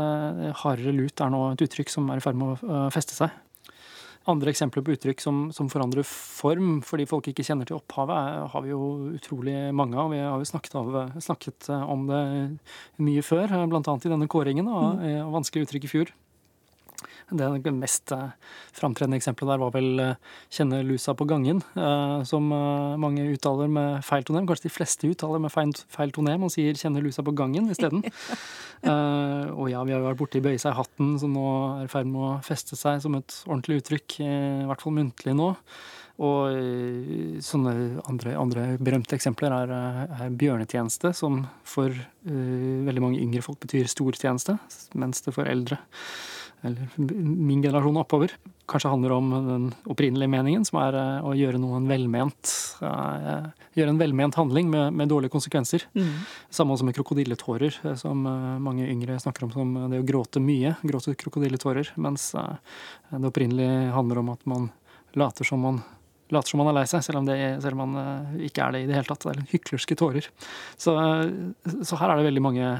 hardere 0.63 0.95
lut 0.97 1.21
er 1.21 1.35
nå 1.35 1.43
et 1.51 1.67
uttrykk 1.67 1.93
som 1.93 2.09
er 2.09 2.23
i 2.23 2.25
ferd 2.25 2.41
med 2.41 2.65
å 2.65 2.87
feste 2.95 3.19
seg. 3.19 3.37
Andre 4.29 4.53
eksempler 4.53 4.85
på 4.85 4.93
uttrykk 4.93 5.23
som, 5.25 5.41
som, 5.57 5.71
forandrer 5.73 6.05
form 6.05 6.83
fordi 6.85 7.07
folk 7.09 7.31
ikke 7.31 7.47
kjenner 7.47 7.69
til 7.69 7.79
opphavet, 7.79 8.49
har 8.53 8.65
vi 8.65 8.75
jo 8.75 8.83
utrolig 9.17 9.57
mange 9.73 9.97
av. 9.97 10.13
Vi 10.13 10.21
har 10.21 10.37
jo 10.37 10.49
snakket, 10.49 10.77
av, 10.77 11.19
snakket 11.25 11.71
om 11.79 12.07
det 12.11 12.23
mye 13.01 13.25
før, 13.25 13.57
bl.a. 13.71 13.83
i 13.97 14.13
denne 14.13 14.29
kåringen 14.31 14.69
av 14.69 15.01
mm. 15.01 15.33
vanskelige 15.33 15.69
uttrykk 15.71 15.89
i 15.89 15.93
fjor. 15.95 16.13
Det 17.29 17.73
mest 17.77 18.13
eh, 18.13 18.31
framtredende 18.73 19.19
eksempelet 19.19 19.53
der 19.53 19.61
var 19.61 19.73
vel 19.75 20.01
eh, 20.01 20.15
'kjenne 20.49 20.81
lusa 20.87 21.13
på 21.15 21.27
gangen', 21.29 21.61
eh, 21.77 22.23
som 22.25 22.49
mange 22.49 23.27
uttaler 23.35 23.69
med 23.69 24.05
feil 24.05 24.25
tonem. 24.25 24.47
Kanskje 24.49 24.69
de 24.69 24.73
fleste 24.73 25.11
uttaler 25.11 25.39
med 25.39 25.53
feil, 25.53 26.13
tonem 26.13 26.45
og 26.45 26.53
sier 26.55 26.73
'kjenne 26.73 27.03
lusa 27.05 27.23
på 27.23 27.37
gangen' 27.37 27.69
isteden. 27.71 28.01
og 29.59 29.69
ja, 29.69 29.83
vi 29.85 29.93
har 29.93 30.01
jo 30.01 30.09
vært 30.09 30.23
borti 30.23 30.41
'bøye 30.41 30.59
seg 30.59 30.73
hatten', 30.73 31.19
som 31.21 31.35
nå 31.35 31.45
er 31.83 31.85
i 31.85 31.93
ferd 31.93 32.09
med 32.09 32.23
å 32.23 32.41
feste 32.41 32.77
seg 32.77 33.03
som 33.03 33.15
et 33.15 33.43
ordentlig 33.47 33.83
uttrykk, 33.83 34.21
i 34.25 34.65
hvert 34.65 34.81
fall 34.81 34.97
muntlig 34.97 35.37
nå. 35.37 35.53
Og 36.19 37.45
sånne 37.45 38.01
andre, 38.09 38.33
andre 38.35 38.63
berømte 38.83 39.15
eksempler 39.15 39.53
er, 39.55 39.71
er, 40.17 40.33
bjørnetjeneste, 40.35 41.13
som 41.15 41.45
for 41.63 41.95
uh, 41.95 42.79
veldig 42.89 43.05
mange 43.05 43.21
yngre 43.23 43.45
folk 43.45 43.61
betyr 43.63 43.87
stortjeneste, 43.87 44.57
mens 44.99 45.23
det 45.23 45.37
for 45.37 45.47
eldre 45.47 45.79
eller 46.63 46.89
min 46.99 47.63
generasjon 47.63 47.97
oppover, 47.97 48.33
kanskje 48.67 48.91
handler 48.91 49.13
om 49.15 49.31
den 49.31 49.67
opprinnelige 49.87 50.31
meningen, 50.33 50.65
som 50.67 50.81
er 50.83 50.97
eh, 50.99 51.27
å 51.27 51.35
gjøre 51.39 51.61
noen 51.63 51.85
en 51.85 51.91
velment 51.91 52.55
uh, 52.83 53.47
Gjøre 53.79 53.93
en 53.95 54.01
velment 54.01 54.35
handling 54.35 54.71
med, 54.73 54.97
med 54.99 55.11
dårlige 55.13 55.31
konsekvenser. 55.31 55.85
Mm. 55.95 56.09
Samme 56.51 56.75
som 56.79 56.89
med 56.89 56.97
krokodilletårer, 56.99 57.79
eh, 57.85 57.95
som 58.01 58.27
mange 58.65 58.89
yngre 58.91 59.21
snakker 59.23 59.47
om 59.47 59.53
som 59.55 59.77
det 59.93 60.03
å 60.03 60.09
gråte 60.09 60.43
mye. 60.43 60.75
Gråte 60.83 61.15
krokodilletårer. 61.21 61.93
Mens 62.03 62.33
det 62.35 63.23
opprinnelige 63.23 63.93
handler 63.95 64.25
om 64.25 64.35
at 64.35 64.43
man 64.51 64.69
later 65.15 65.47
som 65.47 65.63
man 65.63 65.81
later 66.29 66.51
som 66.51 66.61
man 66.61 66.73
er 66.73 66.81
lei 66.81 66.89
seg, 66.91 67.01
selv 67.07 67.23
om, 67.23 67.29
det, 67.31 67.39
selv 67.63 67.79
om 67.79 67.95
man 67.95 68.43
ikke 68.45 68.67
er 68.67 68.75
det 68.75 68.83
i 68.83 68.89
det 68.91 68.99
hele 68.99 69.09
tatt. 69.09 69.25
Det 69.25 69.31
er 69.33 69.53
hyklerske 69.55 69.97
tårer. 69.97 70.27
Så, 70.77 70.93
så 71.87 72.01
her 72.03 72.13
er 72.13 72.19
det 72.19 72.27
veldig 72.27 72.43
mange 72.45 72.73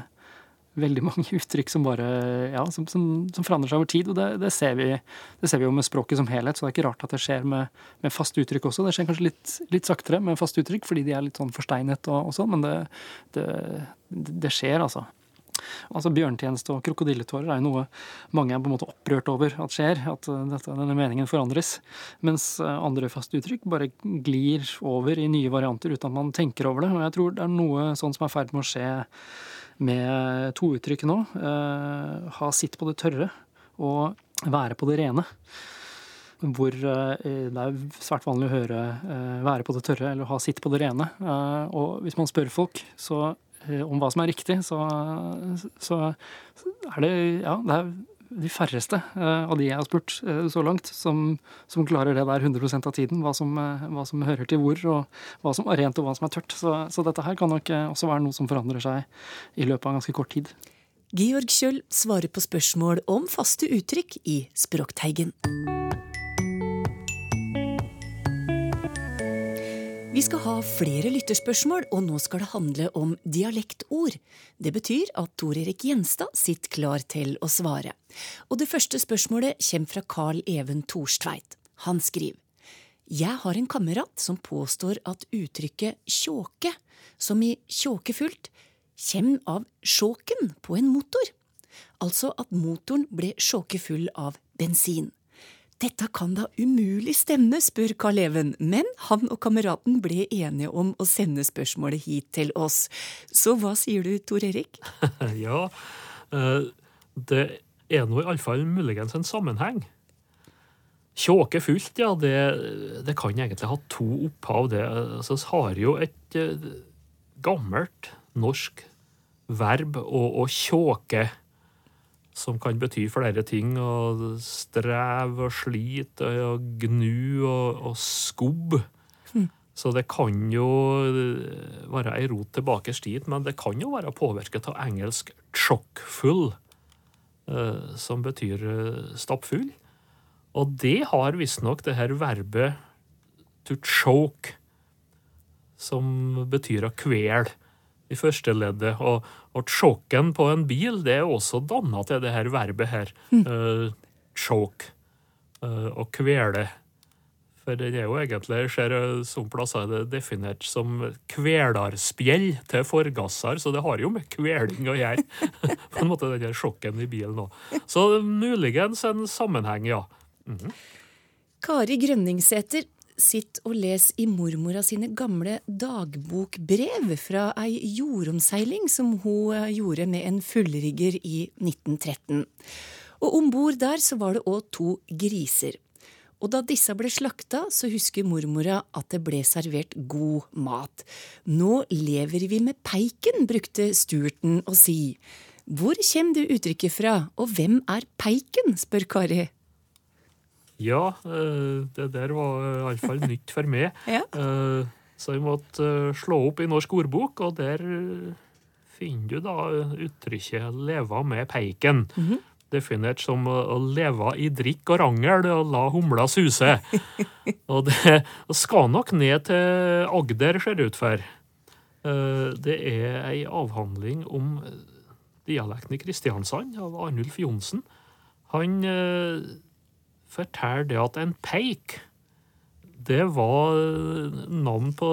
veldig 0.81 1.03
mange 1.05 1.25
uttrykk 1.39 1.71
som 1.73 1.85
bare 1.85 2.07
ja, 2.55 2.63
som, 2.73 2.87
som, 2.91 3.03
som 3.35 3.47
forandrer 3.47 3.71
seg 3.71 3.81
over 3.81 3.91
tid. 3.91 4.11
Og 4.11 4.17
det, 4.19 4.29
det, 4.43 4.53
ser 4.55 4.75
vi, 4.79 4.89
det, 4.95 5.51
ser 5.51 5.61
vi, 5.61 5.67
jo 5.67 5.75
med 5.75 5.87
språket 5.87 6.21
som 6.21 6.29
helhet, 6.31 6.57
så 6.57 6.65
det 6.65 6.71
er 6.71 6.77
ikke 6.77 6.87
rart 6.89 7.05
at 7.05 7.15
det 7.15 7.21
skjer 7.23 7.47
med, 7.47 7.83
med 8.05 8.15
faste 8.15 8.43
uttrykk 8.43 8.71
også. 8.71 8.87
Det 8.87 8.95
skjer 8.97 9.09
kanskje 9.11 9.29
litt, 9.29 9.55
litt 9.75 9.89
saktere 9.89 10.23
med 10.23 10.39
faste 10.39 10.63
uttrykk 10.63 10.89
fordi 10.89 11.05
de 11.07 11.15
er 11.15 11.25
litt 11.27 11.39
sånn 11.39 11.53
forsteinet 11.55 12.11
og, 12.11 12.31
og 12.31 12.35
sånn, 12.35 12.51
men 12.55 12.65
det, 12.65 12.75
det, 14.09 14.53
skjer, 14.53 14.79
altså. 14.83 15.05
Altså 15.91 16.11
Bjørntjeneste 16.13 16.73
og 16.75 16.83
krokodilletårer 16.85 17.49
er 17.51 17.59
jo 17.59 17.67
noe 17.67 17.85
mange 18.35 18.55
er 18.55 18.61
på 18.61 18.69
en 18.69 18.75
måte 18.75 18.89
opprørt 18.89 19.31
over 19.31 19.55
at 19.63 19.75
skjer. 19.75 20.01
At 20.11 20.29
uh, 20.31 20.41
dette, 20.49 20.71
denne 20.71 20.97
meningen 20.97 21.29
forandres. 21.29 21.77
Mens 22.25 22.51
uh, 22.63 22.77
andre 22.77 23.11
faste 23.11 23.39
uttrykk 23.39 23.67
bare 23.69 23.91
glir 24.03 24.67
over 24.85 25.19
i 25.19 25.29
nye 25.31 25.51
varianter 25.53 25.93
uten 25.93 26.11
at 26.11 26.15
man 26.15 26.33
tenker 26.35 26.69
over 26.69 26.85
det. 26.85 26.93
Og 26.95 27.05
jeg 27.05 27.15
tror 27.17 27.37
det 27.37 27.45
er 27.45 27.53
noe 27.53 27.89
sånn 27.99 28.15
som 28.15 28.27
er 28.27 28.31
i 28.31 28.37
ferd 28.37 28.53
med 28.55 28.63
å 28.63 28.69
skje 28.71 28.89
med 29.79 30.55
to 30.59 30.73
uttrykk 30.77 31.05
nå. 31.07 31.17
Eh, 31.39 32.29
ha 32.39 32.51
sitt 32.55 32.77
på 32.79 32.89
det 32.89 32.97
tørre 32.99 33.29
og 33.79 34.19
være 34.45 34.77
på 34.79 34.87
det 34.89 34.99
rene. 35.01 35.25
Hvor 36.39 36.75
eh, 36.75 37.49
det 37.51 37.63
er 37.63 37.79
svært 37.99 38.27
vanlig 38.27 38.49
å 38.49 38.53
høre 38.53 38.81
eh, 38.99 39.39
være 39.47 39.67
på 39.67 39.75
det 39.75 39.85
tørre 39.87 40.11
eller 40.13 40.29
ha 40.29 40.39
sitt 40.43 40.61
på 40.63 40.71
det 40.73 40.83
rene. 40.83 41.09
Og 41.75 42.03
hvis 42.05 42.19
man 42.19 42.29
spør 42.29 42.51
folk, 42.53 42.83
så 42.99 43.33
om 43.83 43.99
hva 43.99 44.07
som 44.07 44.23
er 44.23 44.29
riktig, 44.31 44.61
så, 44.63 44.77
så 45.83 45.97
er 46.07 47.03
det 47.03 47.11
Ja, 47.43 47.57
det 47.59 47.75
er 47.75 47.89
de 48.29 48.49
færreste 48.51 48.99
av 49.17 49.55
de 49.57 49.67
jeg 49.67 49.77
har 49.77 49.87
spurt 49.87 50.17
så 50.53 50.63
langt, 50.65 50.89
som, 50.93 51.37
som 51.71 51.85
klarer 51.89 52.17
det 52.17 52.25
der 52.29 52.45
100% 52.45 52.85
av 52.85 52.95
tiden. 52.95 53.23
Hva 53.25 53.33
som, 53.35 53.55
hva 53.57 54.05
som, 54.05 54.25
hører 54.27 54.49
til 54.49 54.61
hvor, 54.61 54.81
og 54.85 55.21
hva 55.45 55.55
som 55.57 55.69
er 55.71 55.81
rent 55.83 56.01
og 56.01 56.07
hva 56.07 56.15
som 56.17 56.29
er 56.29 56.35
tørt. 56.37 56.53
Så, 56.53 56.75
så 56.93 57.05
dette 57.07 57.25
her 57.25 57.39
kan 57.39 57.51
nok 57.51 57.73
også 57.89 58.11
være 58.11 58.25
noe 58.25 58.37
som 58.37 58.49
forandrer 58.51 58.83
seg 58.83 59.59
i 59.59 59.69
løpet 59.69 59.89
av 59.89 59.97
ganske 59.99 60.15
kort 60.15 60.33
tid. 60.35 60.53
Georg 61.09 61.49
Kjøll 61.49 61.79
svarer 61.89 62.29
på 62.29 62.43
spørsmål 62.43 63.01
om 63.09 63.25
faste 63.31 63.65
uttrykk 63.65 64.19
i 64.29 64.43
Språkteigen. 64.53 65.33
Vi 70.09 70.21
skal 70.25 70.39
ha 70.41 70.55
flere 70.65 71.11
lytterspørsmål, 71.13 71.83
og 71.93 71.99
nå 72.07 72.17
skal 72.17 72.41
det 72.41 72.47
handle 72.49 72.87
om 72.97 73.11
dialektord. 73.29 74.15
Det 74.57 74.71
betyr 74.73 75.11
at 75.21 75.35
Tor 75.37 75.53
Erik 75.61 75.83
Gjenstad 75.85 76.33
sitter 76.33 76.71
klar 76.73 77.03
til 77.05 77.35
å 77.45 77.49
svare. 77.51 77.93
Og 78.49 78.57
det 78.57 78.65
første 78.71 78.97
spørsmålet 78.97 79.61
kommer 79.61 79.91
fra 79.91 80.03
Carl 80.09 80.39
Even 80.49 80.81
Torstveit. 80.81 81.59
Han 81.85 82.01
skriver 82.01 82.41
Jeg 83.05 83.37
har 83.43 83.53
en 83.53 83.69
kamerat 83.69 84.17
som 84.17 84.41
påstår 84.41 84.97
at 85.05 85.27
uttrykket 85.29 86.01
tjåke, 86.09 86.73
som 87.21 87.45
i 87.45 87.59
tjåkefullt, 87.69 88.49
kommer 89.11 89.45
av 89.45 89.69
sjåken 89.85 90.55
på 90.65 90.79
en 90.81 90.89
motor. 90.89 91.35
Altså 92.01 92.33
at 92.33 92.49
motoren 92.49 93.05
ble 93.13 93.35
sjåkefull 93.37 94.09
av 94.17 94.41
bensin. 94.57 95.11
Dette 95.79 96.09
kan 96.11 96.33
da 96.35 96.49
umulig 96.59 97.13
stemme, 97.15 97.61
spør 97.63 97.93
Karl 97.99 98.19
Even, 98.19 98.51
men 98.59 98.87
han 99.05 99.29
og 99.31 99.37
kameraten 99.45 100.01
ble 100.03 100.25
enige 100.27 100.71
om 100.75 100.91
å 100.99 101.07
sende 101.07 101.45
spørsmålet 101.47 102.03
hit 102.03 102.27
til 102.35 102.51
oss. 102.59 102.87
Så 103.31 103.55
hva 103.61 103.71
sier 103.79 104.03
du, 104.03 104.17
Tor 104.19 104.43
Erik? 104.43 104.81
ja, 105.45 105.61
eh, 106.35 106.67
det 107.15 107.45
er 107.87 108.09
nå 108.09 108.19
iallfall 108.25 108.65
muligens 108.67 109.15
en 109.15 109.23
sammenheng. 109.23 109.79
Tjåke 111.19 111.63
fullt, 111.63 111.95
ja, 111.99 112.11
det, 112.15 112.35
det, 113.07 113.15
kan 113.19 113.31
egentlig 113.31 113.71
ha 113.71 113.79
to 113.91 114.07
opphav. 114.27 114.69
Det 114.75 114.83
altså, 114.83 115.39
har 115.53 115.79
jo 115.79 115.95
et 116.03 116.39
eh, 116.39 116.69
gammelt 117.43 118.11
norsk 118.35 118.83
verb 119.47 119.95
å, 119.99 120.25
å 120.43 120.45
som 122.39 122.59
kan 122.61 122.79
bety 122.79 123.05
flere 123.11 123.43
ting. 123.47 123.75
og 123.79 124.39
Strev 124.43 125.39
og 125.47 125.53
slit 125.53 126.23
og 126.23 126.63
gnu 126.81 127.45
og, 127.47 127.81
og 127.91 127.97
skubb. 127.99 128.79
Mm. 129.33 129.49
Så 129.79 129.93
det 129.95 130.07
kan 130.11 130.49
jo 130.51 130.67
være 131.91 132.15
ei 132.17 132.27
rot 132.31 132.51
tilbake 132.55 132.95
dit, 133.03 133.27
men 133.31 133.45
det 133.45 133.57
kan 133.59 133.79
jo 133.79 133.93
være 133.95 134.15
påvirket 134.15 134.67
av 134.67 134.79
engelsk 134.87 135.31
'chockfull', 135.53 136.55
eh, 137.47 137.95
som 137.95 138.21
betyr 138.21 138.59
eh, 138.63 139.15
stappfull. 139.15 139.71
Og 140.55 140.75
det 140.81 141.05
har 141.11 141.37
visstnok 141.37 141.83
det 141.85 141.95
her 141.95 142.11
verbet 142.13 142.75
'to 143.63 143.75
choke', 143.83 144.55
som 145.77 146.45
betyr 146.49 146.83
å 146.83 146.95
kvele 146.95 147.47
i 148.09 148.17
første 148.17 148.53
leddet. 148.55 148.97
Og, 148.99 149.25
og 149.53 149.71
choken 149.71 150.33
på 150.37 150.49
en 150.51 150.67
bil 150.69 151.01
det 151.05 151.19
er 151.21 151.29
også 151.29 151.61
danna 151.69 152.03
til 152.07 152.21
det 152.23 152.33
her 152.35 152.51
verbet 152.53 152.91
her. 152.93 153.15
Mm. 153.31 153.45
Uh, 153.45 153.87
choke. 154.37 154.93
Uh, 155.63 155.89
å 155.93 156.07
kvele. 156.15 156.67
For 157.69 157.77
den 157.77 157.93
er 157.93 158.07
jo 158.07 158.15
egentlig, 158.17 158.63
ser 158.73 158.93
som 159.29 159.49
plasser 159.51 159.89
det 159.91 160.05
definert 160.09 160.63
som 160.65 161.03
kvelerspjell 161.29 162.47
til 162.71 162.85
forgasser, 162.87 163.59
så 163.61 163.73
det 163.75 163.83
har 163.85 164.01
jo 164.01 164.09
med 164.15 164.25
kveling 164.33 164.89
å 164.89 164.95
gjøre. 164.97 165.25
på 165.93 166.01
en 166.01 166.09
måte 166.09 166.31
den 166.31 166.47
der 166.47 166.55
sjokken 166.57 167.03
i 167.03 167.09
bilen 167.11 167.43
òg. 167.45 167.59
Så 167.85 168.07
muligens 168.25 169.03
en 169.05 169.27
sammenheng, 169.29 169.85
ja. 169.91 170.05
Mm. 170.49 170.71
Kari 171.61 171.99
Grønningsæter 171.99 172.87
sitter 173.19 173.67
og 173.67 173.75
les 173.77 174.09
i 174.17 174.25
mormora 174.29 174.81
sine 174.85 175.11
gamle 175.17 175.59
dagbokbrev 175.67 177.11
fra 177.19 177.49
ei 177.59 177.75
jordomseiling 177.97 178.87
som 178.91 179.17
hun 179.25 179.57
eh, 179.57 179.75
gjorde 179.77 180.07
med 180.09 180.25
en 180.27 180.39
fullrigger 180.43 181.19
i 181.19 181.49
1913. 181.59 182.45
Og 183.19 183.37
om 183.41 183.51
bord 183.51 183.79
der 183.81 184.01
så 184.01 184.17
var 184.19 184.37
det 184.37 184.45
òg 184.47 184.65
to 184.71 184.95
griser. 185.11 185.75
Og 186.39 186.53
da 186.53 186.61
disse 186.63 186.95
ble 186.95 187.11
slakta, 187.11 187.65
så 187.67 187.89
husker 187.91 188.23
mormora 188.23 188.79
at 188.95 189.11
det 189.11 189.19
ble 189.25 189.41
servert 189.43 189.95
god 190.07 190.47
mat. 190.55 191.03
Nå 191.43 191.83
lever 191.91 192.47
vi 192.47 192.61
med 192.63 192.79
peiken, 192.87 193.43
brukte 193.49 193.91
Sturten 193.97 194.61
å 194.63 194.75
si. 194.77 195.17
Hvor 195.67 195.99
kommer 195.99 196.39
det 196.39 196.47
uttrykket 196.55 196.95
fra, 196.95 197.15
og 197.35 197.51
hvem 197.57 197.81
er 197.91 198.07
peiken, 198.17 198.77
spør 198.79 199.05
Kari. 199.11 199.49
Ja, 200.79 201.13
eh, 201.27 201.87
det 201.95 202.11
der 202.15 202.31
var 202.35 202.63
iallfall 202.87 203.19
nytt 203.27 203.51
for 203.51 203.67
meg. 203.67 203.91
ja. 204.07 204.23
Eh, 204.23 204.87
så 205.19 205.35
jeg 205.35 205.43
måtte 205.43 205.83
eh, 205.85 206.13
slå 206.17 206.45
opp 206.47 206.61
i 206.63 206.69
Norsk 206.71 206.93
ordbok, 207.01 207.43
og 207.43 207.57
der 207.59 207.83
finner 208.99 209.27
du 209.27 209.39
da 209.43 209.57
uttrykket 210.07 210.71
'leva 210.75 211.23
med 211.23 211.47
peiken'. 211.47 212.07
Mm 212.15 212.27
-hmm. 212.27 212.39
Definert 212.71 213.19
som 213.19 213.47
å 213.47 213.77
leve 213.95 214.37
i 214.37 214.49
drikk 214.49 214.89
og 214.89 214.99
rangel 214.99 215.45
og 215.45 215.71
la 215.71 215.89
humla 215.89 216.27
suse. 216.27 216.79
og 217.67 217.85
det 217.85 218.23
skal 218.51 218.89
nok 218.89 219.11
ned 219.11 219.45
til 219.45 220.05
Agder, 220.05 220.59
ser 220.59 220.75
det 220.75 220.85
ut 220.85 220.95
for. 220.95 221.17
Det 222.63 222.77
er 222.77 223.25
ei 223.25 223.45
avhandling 223.45 224.27
om 224.27 224.61
dialekten 225.47 225.95
i 225.95 225.97
Kristiansand 225.97 226.77
av 226.77 226.93
Arnulf 226.95 227.39
Johnsen. 227.39 227.81
Han 228.53 228.83
forteller 230.29 230.87
det 230.89 231.01
at 231.01 231.19
en 231.21 231.35
peik 231.45 231.99
det 233.09 233.23
var 233.33 233.77
navn 234.53 234.91
på 234.97 235.07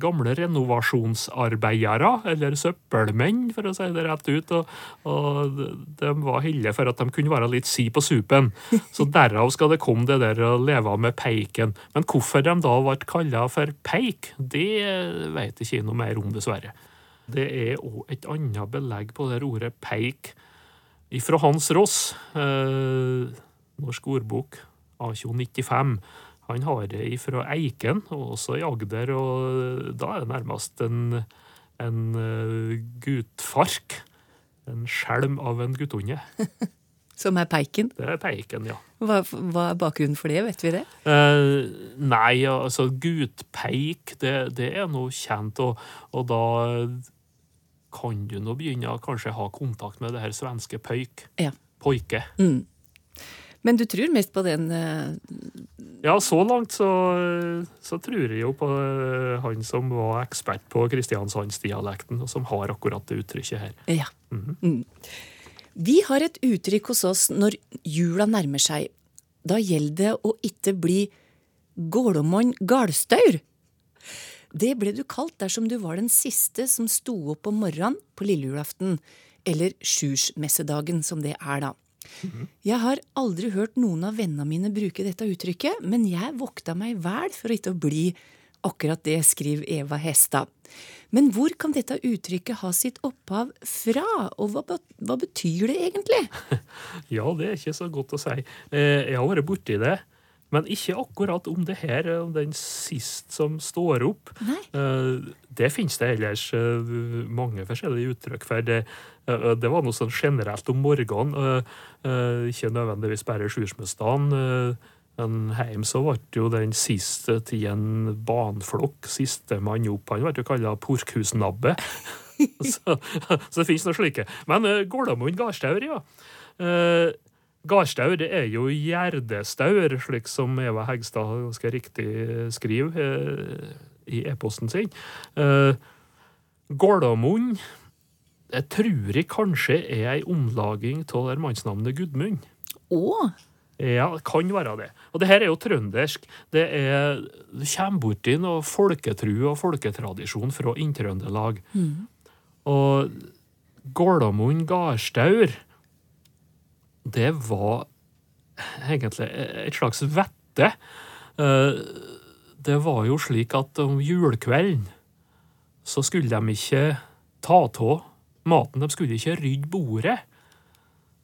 gamle 0.00 0.32
renovasjonsarbeidere, 0.38 2.12
eller 2.32 2.56
søppelmenn, 2.56 3.50
for 3.52 3.68
å 3.68 3.74
si 3.76 3.88
det 3.92 4.04
rett 4.06 4.30
ut. 4.30 4.54
Og, 4.56 4.70
og 5.10 5.60
de 6.00 6.12
var 6.24 6.44
heldige 6.46 6.72
for 6.76 6.88
at 6.88 7.02
de 7.02 7.12
kunne 7.12 7.32
være 7.32 7.50
litt 7.52 7.68
si 7.68 7.88
på 7.92 8.00
supen. 8.04 8.52
Så 8.94 9.08
derav 9.18 9.52
skal 9.54 9.74
det 9.74 9.82
komme 9.84 10.08
det 10.08 10.20
der 10.22 10.40
å 10.46 10.54
leve 10.62 10.96
med 11.02 11.18
peiken. 11.18 11.76
Men 11.96 12.08
hvorfor 12.08 12.46
de 12.46 12.56
da 12.64 12.74
ble 12.86 12.96
kalla 13.04 13.46
for 13.52 13.74
peik, 13.84 14.32
det 14.38 14.70
vet 15.36 15.60
jeg 15.60 15.68
ikke 15.68 15.88
noe 15.90 16.00
mer 16.06 16.22
om, 16.22 16.32
dessverre. 16.32 16.72
Det 17.26 17.46
er 17.50 17.82
òg 17.82 18.04
et 18.14 18.26
annet 18.30 18.70
belegg 18.70 19.12
på 19.16 19.26
det 19.28 19.42
ordet 19.44 19.74
peik 19.82 20.32
ifra 21.10 21.42
Hans 21.42 21.68
Ross. 21.74 21.98
Eh, 22.38 23.26
Norsk 23.82 24.08
ordbok 24.16 24.60
av 25.02 25.16
2095. 25.18 25.98
Han 26.46 26.62
har 26.62 26.86
det 26.92 27.08
fra 27.20 27.42
Eiken, 27.52 28.04
og 28.14 28.36
også 28.36 28.60
i 28.60 28.64
Agder, 28.66 29.10
og 29.16 29.92
da 29.98 30.14
er 30.14 30.24
det 30.24 30.30
nærmest 30.30 30.82
en, 30.84 31.22
en 31.82 32.00
uh, 32.14 32.76
gutfark. 33.02 34.00
En 34.66 34.86
skjelm 34.90 35.38
av 35.38 35.62
en 35.62 35.74
guttunge. 35.78 36.18
Som 37.16 37.38
er 37.40 37.48
peiken? 37.48 37.88
Det 37.96 38.04
er 38.12 38.18
peiken, 38.20 38.66
ja. 38.68 38.76
Hva, 39.00 39.22
hva, 39.24 39.70
er 39.70 39.78
bakgrunnen 39.80 40.18
for 40.20 40.32
det, 40.32 40.42
vet 40.44 40.62
vi 40.64 40.72
det? 40.74 40.82
Eh, 41.08 41.68
nei, 41.96 42.44
altså 42.50 42.90
gutpeik, 42.92 44.18
det, 44.20 44.34
det 44.58 44.68
er 44.76 44.90
noe 44.92 45.12
kjent, 45.14 45.62
og, 45.64 45.80
og, 46.12 46.26
da 46.28 46.42
kan 47.96 48.26
du 48.28 48.36
nå 48.44 48.56
begynne 48.58 48.92
å 48.92 49.00
kanskje 49.00 49.32
ha 49.32 49.48
kontakt 49.54 50.02
med 50.04 50.12
det 50.12 50.26
her 50.26 50.36
svenske 50.36 50.80
pøyk. 50.82 51.24
Ja. 51.40 51.54
Poike. 51.80 52.20
Mm. 52.36 52.66
Men 53.66 53.78
du 53.78 53.82
tror 53.90 54.12
mest 54.14 54.30
på 54.34 54.44
den? 54.46 54.68
Uh... 54.70 55.16
Ja, 56.04 56.14
så 56.22 56.38
langt 56.46 56.76
så, 56.76 56.86
så, 57.82 57.98
tror 58.02 58.30
jeg 58.30 58.44
jo 58.44 58.52
på 58.54 58.68
uh, 58.70 59.42
han 59.42 59.64
som 59.66 59.90
var 59.90 60.20
ekspert 60.22 60.62
på 60.70 60.84
kristiansandsdialekten, 60.92 62.20
og 62.22 62.30
som 62.30 62.46
har 62.52 62.70
akkurat 62.76 63.06
det 63.10 63.24
uttrykket 63.24 63.58
her. 63.64 63.74
Ja. 63.90 64.06
Mm 64.30 64.44
-hmm. 64.44 64.56
mm. 64.62 64.84
Vi 65.76 66.00
har 66.08 66.22
et 66.22 66.38
uttrykk 66.40 66.86
hos 66.88 67.04
oss 67.04 67.30
når 67.30 67.58
jula 67.84 68.24
nærmer 68.26 68.62
seg. 68.62 68.88
Da 69.44 69.58
gjelder 69.60 69.96
det 69.96 70.12
å 70.24 70.32
ikke 70.42 70.72
bli 70.72 71.10
gålåmonn 71.76 72.54
galstaur. 72.60 73.40
Det 74.56 74.72
ble 74.80 74.92
du 74.96 75.02
kalt 75.04 75.36
dersom 75.38 75.68
du 75.68 75.76
var 75.82 75.96
den 75.96 76.08
siste 76.08 76.64
som 76.70 76.88
sto 76.88 77.12
opp 77.34 77.46
om 77.46 77.60
morgenen 77.60 77.98
på 78.16 78.24
lille 78.24 78.48
julaften, 78.48 78.98
eller 79.44 79.74
sjursmessedagen, 79.84 81.02
som 81.02 81.20
det 81.20 81.36
er 81.36 81.60
da. 81.60 81.74
Jeg 82.66 82.80
har 82.82 83.02
aldri 83.18 83.50
hørt 83.54 83.76
noen 83.80 84.06
av 84.08 84.16
vennene 84.18 84.46
mine 84.48 84.72
bruke 84.74 85.04
dette 85.06 85.28
uttrykket, 85.28 85.84
men 85.86 86.06
jeg 86.08 86.34
vokta 86.40 86.76
meg 86.78 86.98
vel 87.04 87.32
for 87.36 87.54
ikke 87.54 87.74
å 87.74 87.80
bli 87.86 88.08
akkurat 88.66 89.02
det, 89.06 89.20
skriver 89.26 89.66
Eva 89.70 89.98
Hestad. 90.00 90.50
Men 91.14 91.30
hvor 91.34 91.52
kan 91.58 91.74
dette 91.74 92.00
uttrykket 92.02 92.60
ha 92.64 92.72
sitt 92.74 92.98
opphav 93.06 93.52
fra, 93.62 94.04
og 94.36 94.56
hva, 94.56 94.78
hva 94.98 95.16
betyr 95.20 95.70
det 95.70 95.78
egentlig? 95.88 96.22
ja, 97.16 97.26
det 97.38 97.48
er 97.48 97.58
ikke 97.60 97.76
så 97.76 97.88
godt 97.92 98.16
å 98.16 98.20
si. 98.20 98.36
Eh, 98.72 99.12
jeg 99.12 99.20
har 99.20 99.30
vært 99.30 99.46
borti 99.46 99.78
det. 99.80 99.94
Men 100.56 100.70
ikke 100.72 100.96
akkurat 101.02 101.50
om 101.50 101.66
det 101.68 101.78
her, 101.82 102.08
om 102.22 102.32
den 102.32 102.54
sist 102.56 103.34
som 103.36 103.60
står 103.60 104.06
opp. 104.08 104.32
Uh, 104.72 105.28
det 105.56 105.68
finnes 105.74 106.00
det 106.00 106.14
ellers 106.16 106.48
uh, 106.56 106.80
mange 107.28 107.66
forskjellige 107.68 108.16
uttrykk 108.16 108.48
for. 108.48 108.64
Det, 108.64 108.82
uh, 109.28 109.52
det 109.52 109.70
var 109.72 109.84
noe 109.84 109.96
sånn 109.96 110.14
generelt 110.14 110.72
om 110.72 110.80
morgenen, 110.80 111.64
ikke 112.46 112.70
nødvendigvis 112.70 113.24
bare 113.26 113.48
sjursmøsdagen. 113.50 114.30
Men 115.16 115.38
heim 115.56 115.82
så 115.88 116.02
ble 116.04 116.18
jo 116.36 116.50
den 116.52 116.74
siste 116.76 117.40
til 117.48 117.64
en 117.70 118.12
banflokk, 118.28 119.08
sistemann 119.10 119.88
opp, 119.90 120.12
han 120.12 120.22
ble 120.26 120.36
jo 120.38 120.46
kalla 120.46 120.76
porkhusnabbe. 120.78 121.74
så, 122.72 122.96
så, 123.50 123.60
det 123.60 123.66
finnes 123.68 123.86
noe 123.86 123.96
slike. 123.96 124.26
Men 124.50 124.68
uh, 124.68 124.82
Gålamund 124.90 125.38
Garstaur, 125.38 125.82
ja. 125.84 126.00
Uh, 126.56 127.12
Gardstaur 127.68 128.16
det 128.20 128.30
er 128.34 128.46
jo 128.52 128.68
gjerdestaur, 128.70 129.96
slik 130.02 130.30
som 130.30 130.58
Eva 130.62 130.86
Hegstad 130.88 131.46
ganske 131.48 131.72
riktig 131.74 132.08
skrive 132.54 132.92
uh, 132.94 133.74
i 134.06 134.22
e-posten 134.30 134.70
sin. 134.70 134.92
Gålamund 135.34 136.78
Gårdamoen 136.78 137.50
jeg 138.54 138.68
tror 138.70 139.16
jeg 139.18 139.26
kanskje 139.30 139.76
er 139.90 140.08
ei 140.14 140.22
omlaging 140.22 141.02
av 141.18 141.32
mannsnavnet 141.42 141.96
Gudmund. 141.98 142.44
Å? 142.94 143.30
Ja, 143.76 144.08
det 144.14 144.22
kan 144.24 144.48
være 144.54 144.76
det. 144.80 144.90
Og 145.12 145.20
det 145.20 145.28
her 145.28 145.42
er 145.42 145.50
jo 145.50 145.58
trøndersk. 145.60 146.24
Det, 146.54 146.62
er, 146.64 147.18
du 147.52 147.64
kommer 147.66 148.00
borti 148.00 148.36
noe 148.40 148.62
folketru 148.64 149.34
og 149.50 149.58
folketradisjon 149.60 150.54
fra 150.54 150.76
Inntrøndelag. 150.80 151.60
Mm. 151.74 152.06
Og 152.72 153.18
Gålamund 153.96 154.64
gardstaur, 154.70 155.52
det 157.06 157.30
var 157.48 157.86
egentlig 158.88 159.28
et 159.66 159.76
slags 159.76 160.02
vette. 160.02 160.72
Eh, 161.38 161.80
det 162.66 162.78
var 162.82 163.04
jo 163.06 163.18
slik 163.20 163.54
at 163.54 163.78
om 163.82 164.00
julekvelden 164.02 164.88
så 165.86 166.02
skulle 166.02 166.30
de 166.32 166.54
ikke 166.54 166.96
ta 167.46 167.58
av 167.68 168.00
maten. 168.48 168.82
De 168.82 168.90
skulle 168.90 169.18
ikke 169.18 169.38
rydde 169.38 169.70
bordet. 169.70 170.18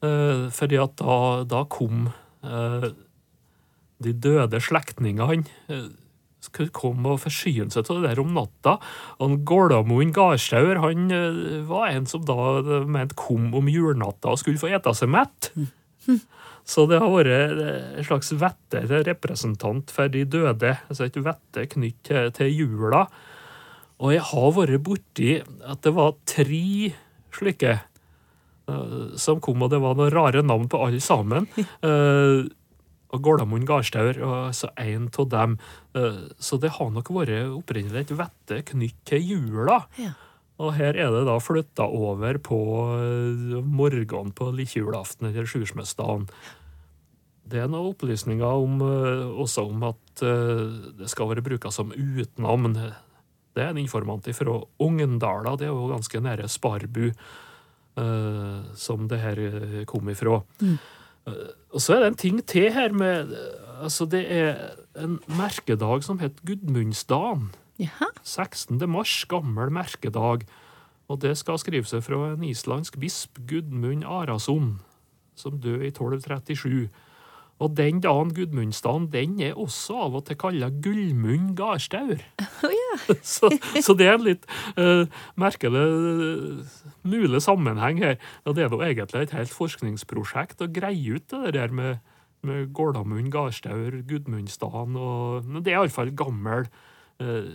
Eh, 0.03 0.47
fordi 0.51 0.79
at 0.79 0.95
da, 0.99 1.17
da 1.47 1.63
kom 1.71 2.07
eh, 2.43 2.89
de 4.03 4.13
døde 4.13 4.59
slektningene 4.63 5.45
skulle 6.47 6.73
komme 6.75 7.13
og 7.13 7.21
forsyne 7.23 7.71
seg 7.71 7.87
av 7.87 8.01
det 8.01 8.11
der 8.11 8.21
om 8.23 8.33
natta. 8.35 8.77
Og 9.23 9.37
Gårdamoen 9.47 10.13
Gardstaur 10.15 10.81
han 10.83 11.07
eh, 11.13 11.61
var 11.69 11.91
en 11.91 12.09
som 12.09 12.25
da 12.27 12.37
eh, 12.61 12.89
mente 12.89 13.17
kom 13.19 13.51
om 13.55 13.71
julnatta 13.71 14.33
og 14.33 14.41
skulle 14.41 14.61
få 14.61 14.71
ete 14.73 14.93
seg 14.97 15.11
mett. 15.13 15.51
Så 16.67 16.85
det 16.87 16.99
har 17.03 17.11
vært 17.11 17.61
eh, 17.63 17.87
en 17.99 18.07
slags 18.07 18.33
vette 18.39 18.83
representant 19.07 19.93
for 19.93 20.11
de 20.11 20.25
døde. 20.25 20.75
altså 20.89 21.07
Et 21.07 21.23
vette 21.23 21.69
knytt 21.75 22.03
til, 22.09 22.29
til 22.35 22.53
jula. 22.53 23.05
Og 24.03 24.13
jeg 24.15 24.27
har 24.33 24.53
vært 24.57 24.83
borti 24.83 25.33
at 25.39 25.83
det 25.85 25.95
var 25.95 26.15
tre 26.27 26.93
slike 27.33 27.79
som 29.19 29.41
kom, 29.43 29.59
og 29.65 29.73
det 29.73 29.79
var 29.83 29.97
noen 29.99 30.11
rare 30.13 30.39
navn 30.39 30.69
på 30.71 30.79
alle 30.85 31.01
sammen. 31.03 31.49
og 33.13 33.21
Gårdamund 33.21 33.67
Garstaur, 33.69 34.17
og 34.25 34.55
så 34.57 34.71
en 34.81 35.07
av 35.07 35.29
dem. 35.29 35.57
Eh, 35.93 36.21
så 36.41 36.57
det 36.61 36.73
har 36.79 36.89
nok 36.93 37.11
vært 37.13 37.35
opprinnelig 37.53 38.07
et 38.07 38.15
vette 38.17 38.61
knytt 38.73 38.97
til 39.09 39.27
jula. 39.33 39.83
Ja. 40.01 40.15
Og 40.63 40.75
her 40.77 40.97
er 40.97 41.13
det 41.13 41.23
da 41.27 41.37
flytta 41.41 41.85
over 41.85 42.39
på 42.41 42.59
eh, 42.97 43.61
morgenen 43.61 44.33
på 44.33 44.49
lillejulaften 44.53 45.29
eller 45.29 45.49
sjursmøsdagen. 45.49 46.27
Det 47.43 47.59
er 47.59 47.69
noen 47.69 47.91
opplysninger 47.91 48.65
om, 48.65 48.81
eh, 48.81 49.23
også 49.45 49.67
om 49.69 49.89
at 49.91 49.99
det 50.13 51.07
skal 51.09 51.31
være 51.31 51.41
bruka 51.45 51.71
som 51.73 51.89
utnavn. 51.89 52.75
Det 53.53 53.63
er 53.63 53.71
en 53.71 53.81
informant 53.81 54.27
fra 54.37 54.59
Ungdala, 54.81 55.55
det 55.57 55.65
er 55.65 55.73
jo 55.73 55.89
ganske 55.89 56.21
nære 56.21 56.45
Sparbu, 56.49 57.07
som 58.77 59.07
det 59.09 59.19
her 59.21 59.41
kom 59.89 60.09
ifra. 60.09 60.39
Mm. 60.61 60.77
Og 61.25 61.81
så 61.81 61.95
er 61.95 62.03
det 62.03 62.07
en 62.07 62.19
ting 62.19 62.39
til 62.45 62.71
her 62.73 62.91
med 62.91 63.35
Altså, 63.83 64.05
det 64.05 64.31
er 64.31 64.55
en 64.95 65.19
merkedag 65.27 66.03
som 66.03 66.19
het 66.19 66.39
Gudmundsdagen. 66.47 67.49
Jaha. 67.79 68.05
16. 68.23 68.79
mars, 68.89 69.25
gammel 69.25 69.71
merkedag. 69.71 70.45
Og 71.11 71.21
det 71.21 71.33
skal 71.37 71.59
skrive 71.59 71.87
seg 71.89 72.03
fra 72.05 72.33
en 72.33 72.45
islandsk 72.47 72.95
bisp, 73.01 73.41
Gudmund 73.49 74.05
Arason, 74.07 74.77
som 75.35 75.59
døde 75.59 75.83
i 75.83 75.91
1237. 75.91 76.87
Og 77.61 77.75
den 77.77 77.99
dagen, 78.03 78.33
Gudmundsdagen, 78.35 79.05
den 79.13 79.37
er 79.45 79.59
også 79.59 79.99
av 80.07 80.15
og 80.17 80.25
til 80.27 80.37
kalla 80.41 80.71
Gullmund 80.83 81.53
gardstaur. 81.57 82.17
Oh, 82.41 82.71
yeah. 82.77 83.19
så, 83.21 83.51
så, 83.77 83.93
det 83.97 84.07
er 84.09 84.17
en 84.17 84.25
litt 84.25 84.47
uh, 84.75 85.05
merkelig 85.39 85.83
uh, 85.83 86.79
mulig 87.07 87.43
sammenheng 87.45 88.01
her. 88.03 88.17
Og 88.43 88.57
det 88.57 88.65
er 88.65 88.73
nå 88.73 88.81
egentlig 88.83 89.27
et 89.27 89.37
helt 89.37 89.53
forskningsprosjekt 89.53 90.65
å 90.65 90.71
greie 90.73 91.19
ut 91.19 91.29
det 91.31 91.53
der 91.59 91.71
med 91.71 92.01
med 92.43 92.73
Gårdamund, 92.75 93.31
Gardstaur, 93.31 94.01
Gudmundsdagen 94.07 94.97
og 94.99 95.47
Det 95.63 95.71
er 95.71 95.79
iallfall 95.79 96.11
gammel, 96.17 96.67
uh, 97.23 97.47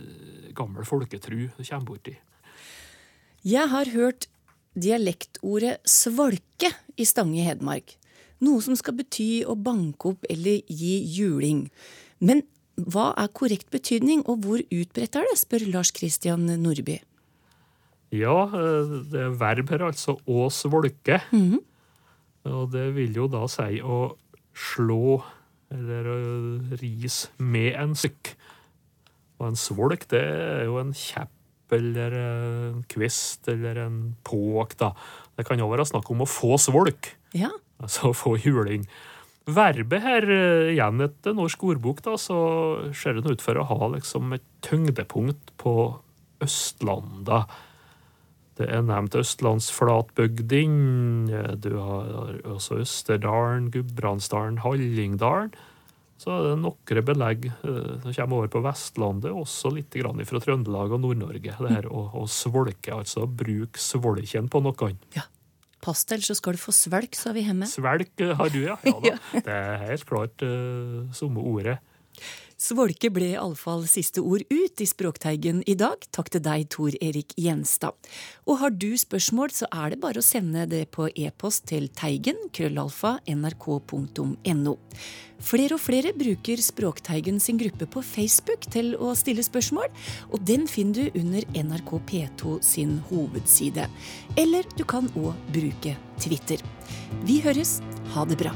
gammel 0.57 0.87
folketru 0.87 1.45
du 1.45 1.61
kommer 1.61 1.85
borti. 1.91 2.15
Jeg 3.45 3.69
har 3.71 3.93
hørt 3.93 4.27
dialektordet 4.73 5.77
svalke 5.87 6.73
i 6.97 7.05
Stange 7.07 7.45
Hedmark. 7.45 7.98
Noe 8.45 8.63
som 8.63 8.77
skal 8.79 8.95
bety 8.99 9.43
å 9.43 9.57
banke 9.59 10.13
opp 10.13 10.25
eller 10.29 10.61
gi 10.67 10.95
juling. 11.17 11.67
Men 12.23 12.43
hva 12.79 13.11
er 13.19 13.31
korrekt 13.35 13.69
betydning, 13.73 14.23
og 14.29 14.45
hvor 14.45 14.61
utbredt 14.63 15.17
er 15.19 15.27
det, 15.27 15.39
spør 15.41 15.65
Lars 15.73 15.91
Christian 15.95 16.45
Nordby. 16.61 16.99
Ja, 18.15 18.47
eh, 18.47 18.93
det 19.11 19.25
er 19.25 19.35
verb 19.37 19.69
her, 19.69 19.83
altså 19.91 20.17
å 20.25 20.49
svolke. 20.49 21.21
Mm 21.31 21.51
-hmm. 21.51 21.63
Og 22.49 22.71
det 22.71 22.95
vil 22.95 23.15
jo 23.15 23.27
da 23.27 23.45
si 23.47 23.81
å 23.81 24.15
slå 24.55 25.21
eller 25.69 26.09
ris 26.81 27.29
med 27.37 27.75
en 27.77 27.95
sykk. 27.95 28.33
Og 29.39 29.47
en 29.47 29.55
svolk, 29.55 30.07
det 30.09 30.21
er 30.23 30.65
jo 30.65 30.79
en 30.81 30.93
kjepp 30.93 31.29
eller 31.71 32.15
en 32.17 32.83
kvist 32.89 33.47
eller 33.47 33.77
en 33.85 34.15
påk, 34.25 34.77
da. 34.79 34.93
Det 35.37 35.45
kan 35.45 35.59
jo 35.59 35.69
være 35.69 35.85
snakk 35.85 36.09
om 36.09 36.25
å 36.25 36.29
få 36.29 36.57
svolk. 36.57 37.13
Ja. 37.37 37.51
Altså 37.79 38.11
å 38.11 38.17
få 38.23 38.35
juling. 38.41 38.85
Verbet 39.49 40.03
her, 40.03 40.27
eh, 40.29 40.73
igjen 40.75 41.01
etter 41.05 41.33
norsk 41.37 41.63
ordbok, 41.71 42.03
da, 42.05 42.17
så 42.21 42.37
ser 42.93 43.17
det 43.17 43.31
ut 43.31 43.41
for 43.43 43.57
å 43.57 43.65
ha 43.71 43.89
liksom 43.95 44.35
et 44.37 44.45
tyngdepunkt 44.65 45.55
på 45.61 45.73
Østlanda. 46.43 47.45
Det 48.59 48.67
er 48.67 48.83
nevnt 48.83 49.15
østlandsflatbygding. 49.15 50.73
Du 51.63 51.71
har 51.79 52.39
også 52.43 52.81
Østerdalen, 52.83 53.69
Gudbrandsdalen, 53.71 54.59
Hallingdalen. 54.65 55.53
Så 56.19 56.33
er 56.35 56.49
det 56.49 56.55
noen 56.59 57.05
belegg 57.07 57.45
eh, 57.47 57.93
som 58.03 58.11
kommer 58.11 58.41
over 58.41 58.51
på 58.51 58.61
Vestlandet, 58.65 59.31
også 59.31 59.71
litt 59.71 59.95
fra 60.27 60.41
Trøndelag 60.43 60.91
og 60.91 60.99
Nord-Norge. 61.05 61.55
Det 61.55 61.71
her 61.71 61.87
å, 61.87 62.09
å 62.19 62.25
svolke, 62.27 62.91
altså 62.91 63.23
bruke 63.23 63.79
svolken 63.79 64.51
på 64.51 64.59
noe. 64.65 64.91
Ja. 65.15 65.23
Pass 65.83 66.03
deg, 66.09 66.23
så 66.25 66.35
skal 66.35 66.57
du 66.57 66.61
få 66.61 66.73
svelk, 66.75 67.15
sa 67.15 67.31
vi 67.35 67.45
hjemme. 67.47 67.67
Svelk 67.69 68.23
eh, 68.23 68.35
har 68.35 68.51
du, 68.51 68.59
ja. 68.65 68.75
ja 69.05 69.15
det 69.45 69.55
er 69.55 69.85
helt 69.85 70.05
klart 70.09 70.43
uh, 70.43 71.07
samme 71.15 71.43
ordet. 71.43 71.79
Svolke 72.59 73.07
ble 73.15 73.29
iallfall 73.37 73.85
siste 73.87 74.19
ord 74.19 74.43
ut 74.51 74.81
i 74.83 74.87
Språkteigen 74.87 75.61
i 75.63 75.77
dag. 75.79 76.01
Takk 76.11 76.27
til 76.33 76.41
deg, 76.43 76.65
Tor 76.73 76.91
Erik 76.99 77.31
Gjenstad. 77.39 77.95
Og 78.43 78.59
har 78.59 78.75
du 78.75 78.89
spørsmål, 78.99 79.53
så 79.55 79.69
er 79.71 79.93
det 79.93 80.01
bare 80.03 80.19
å 80.19 80.25
sende 80.25 80.65
det 80.67 80.89
på 80.91 81.07
e-post 81.07 81.69
til 81.71 81.87
teigen, 81.95 82.35
krøllalfa, 82.51 83.15
nrk.no. 83.31 84.75
Flere 85.39 85.77
og 85.77 85.79
flere 85.79 86.11
bruker 86.11 86.59
Språkteigen 86.59 87.39
sin 87.39 87.61
gruppe 87.63 87.87
på 87.87 88.03
Facebook 88.03 88.67
til 88.75 88.91
å 88.99 89.15
stille 89.15 89.45
spørsmål, 89.45 89.87
og 90.27 90.43
den 90.43 90.67
finner 90.67 91.07
du 91.07 91.21
under 91.23 91.47
NRK 91.55 91.95
P2 92.11 92.59
sin 92.59 92.97
hovedside. 93.07 93.87
Eller 94.35 94.67
du 94.75 94.83
kan 94.83 95.07
òg 95.15 95.31
bruke 95.55 95.95
Twitter. 96.19 96.59
Vi 97.23 97.39
høres. 97.47 97.77
Ha 98.17 98.27
det 98.27 98.43
bra. 98.43 98.51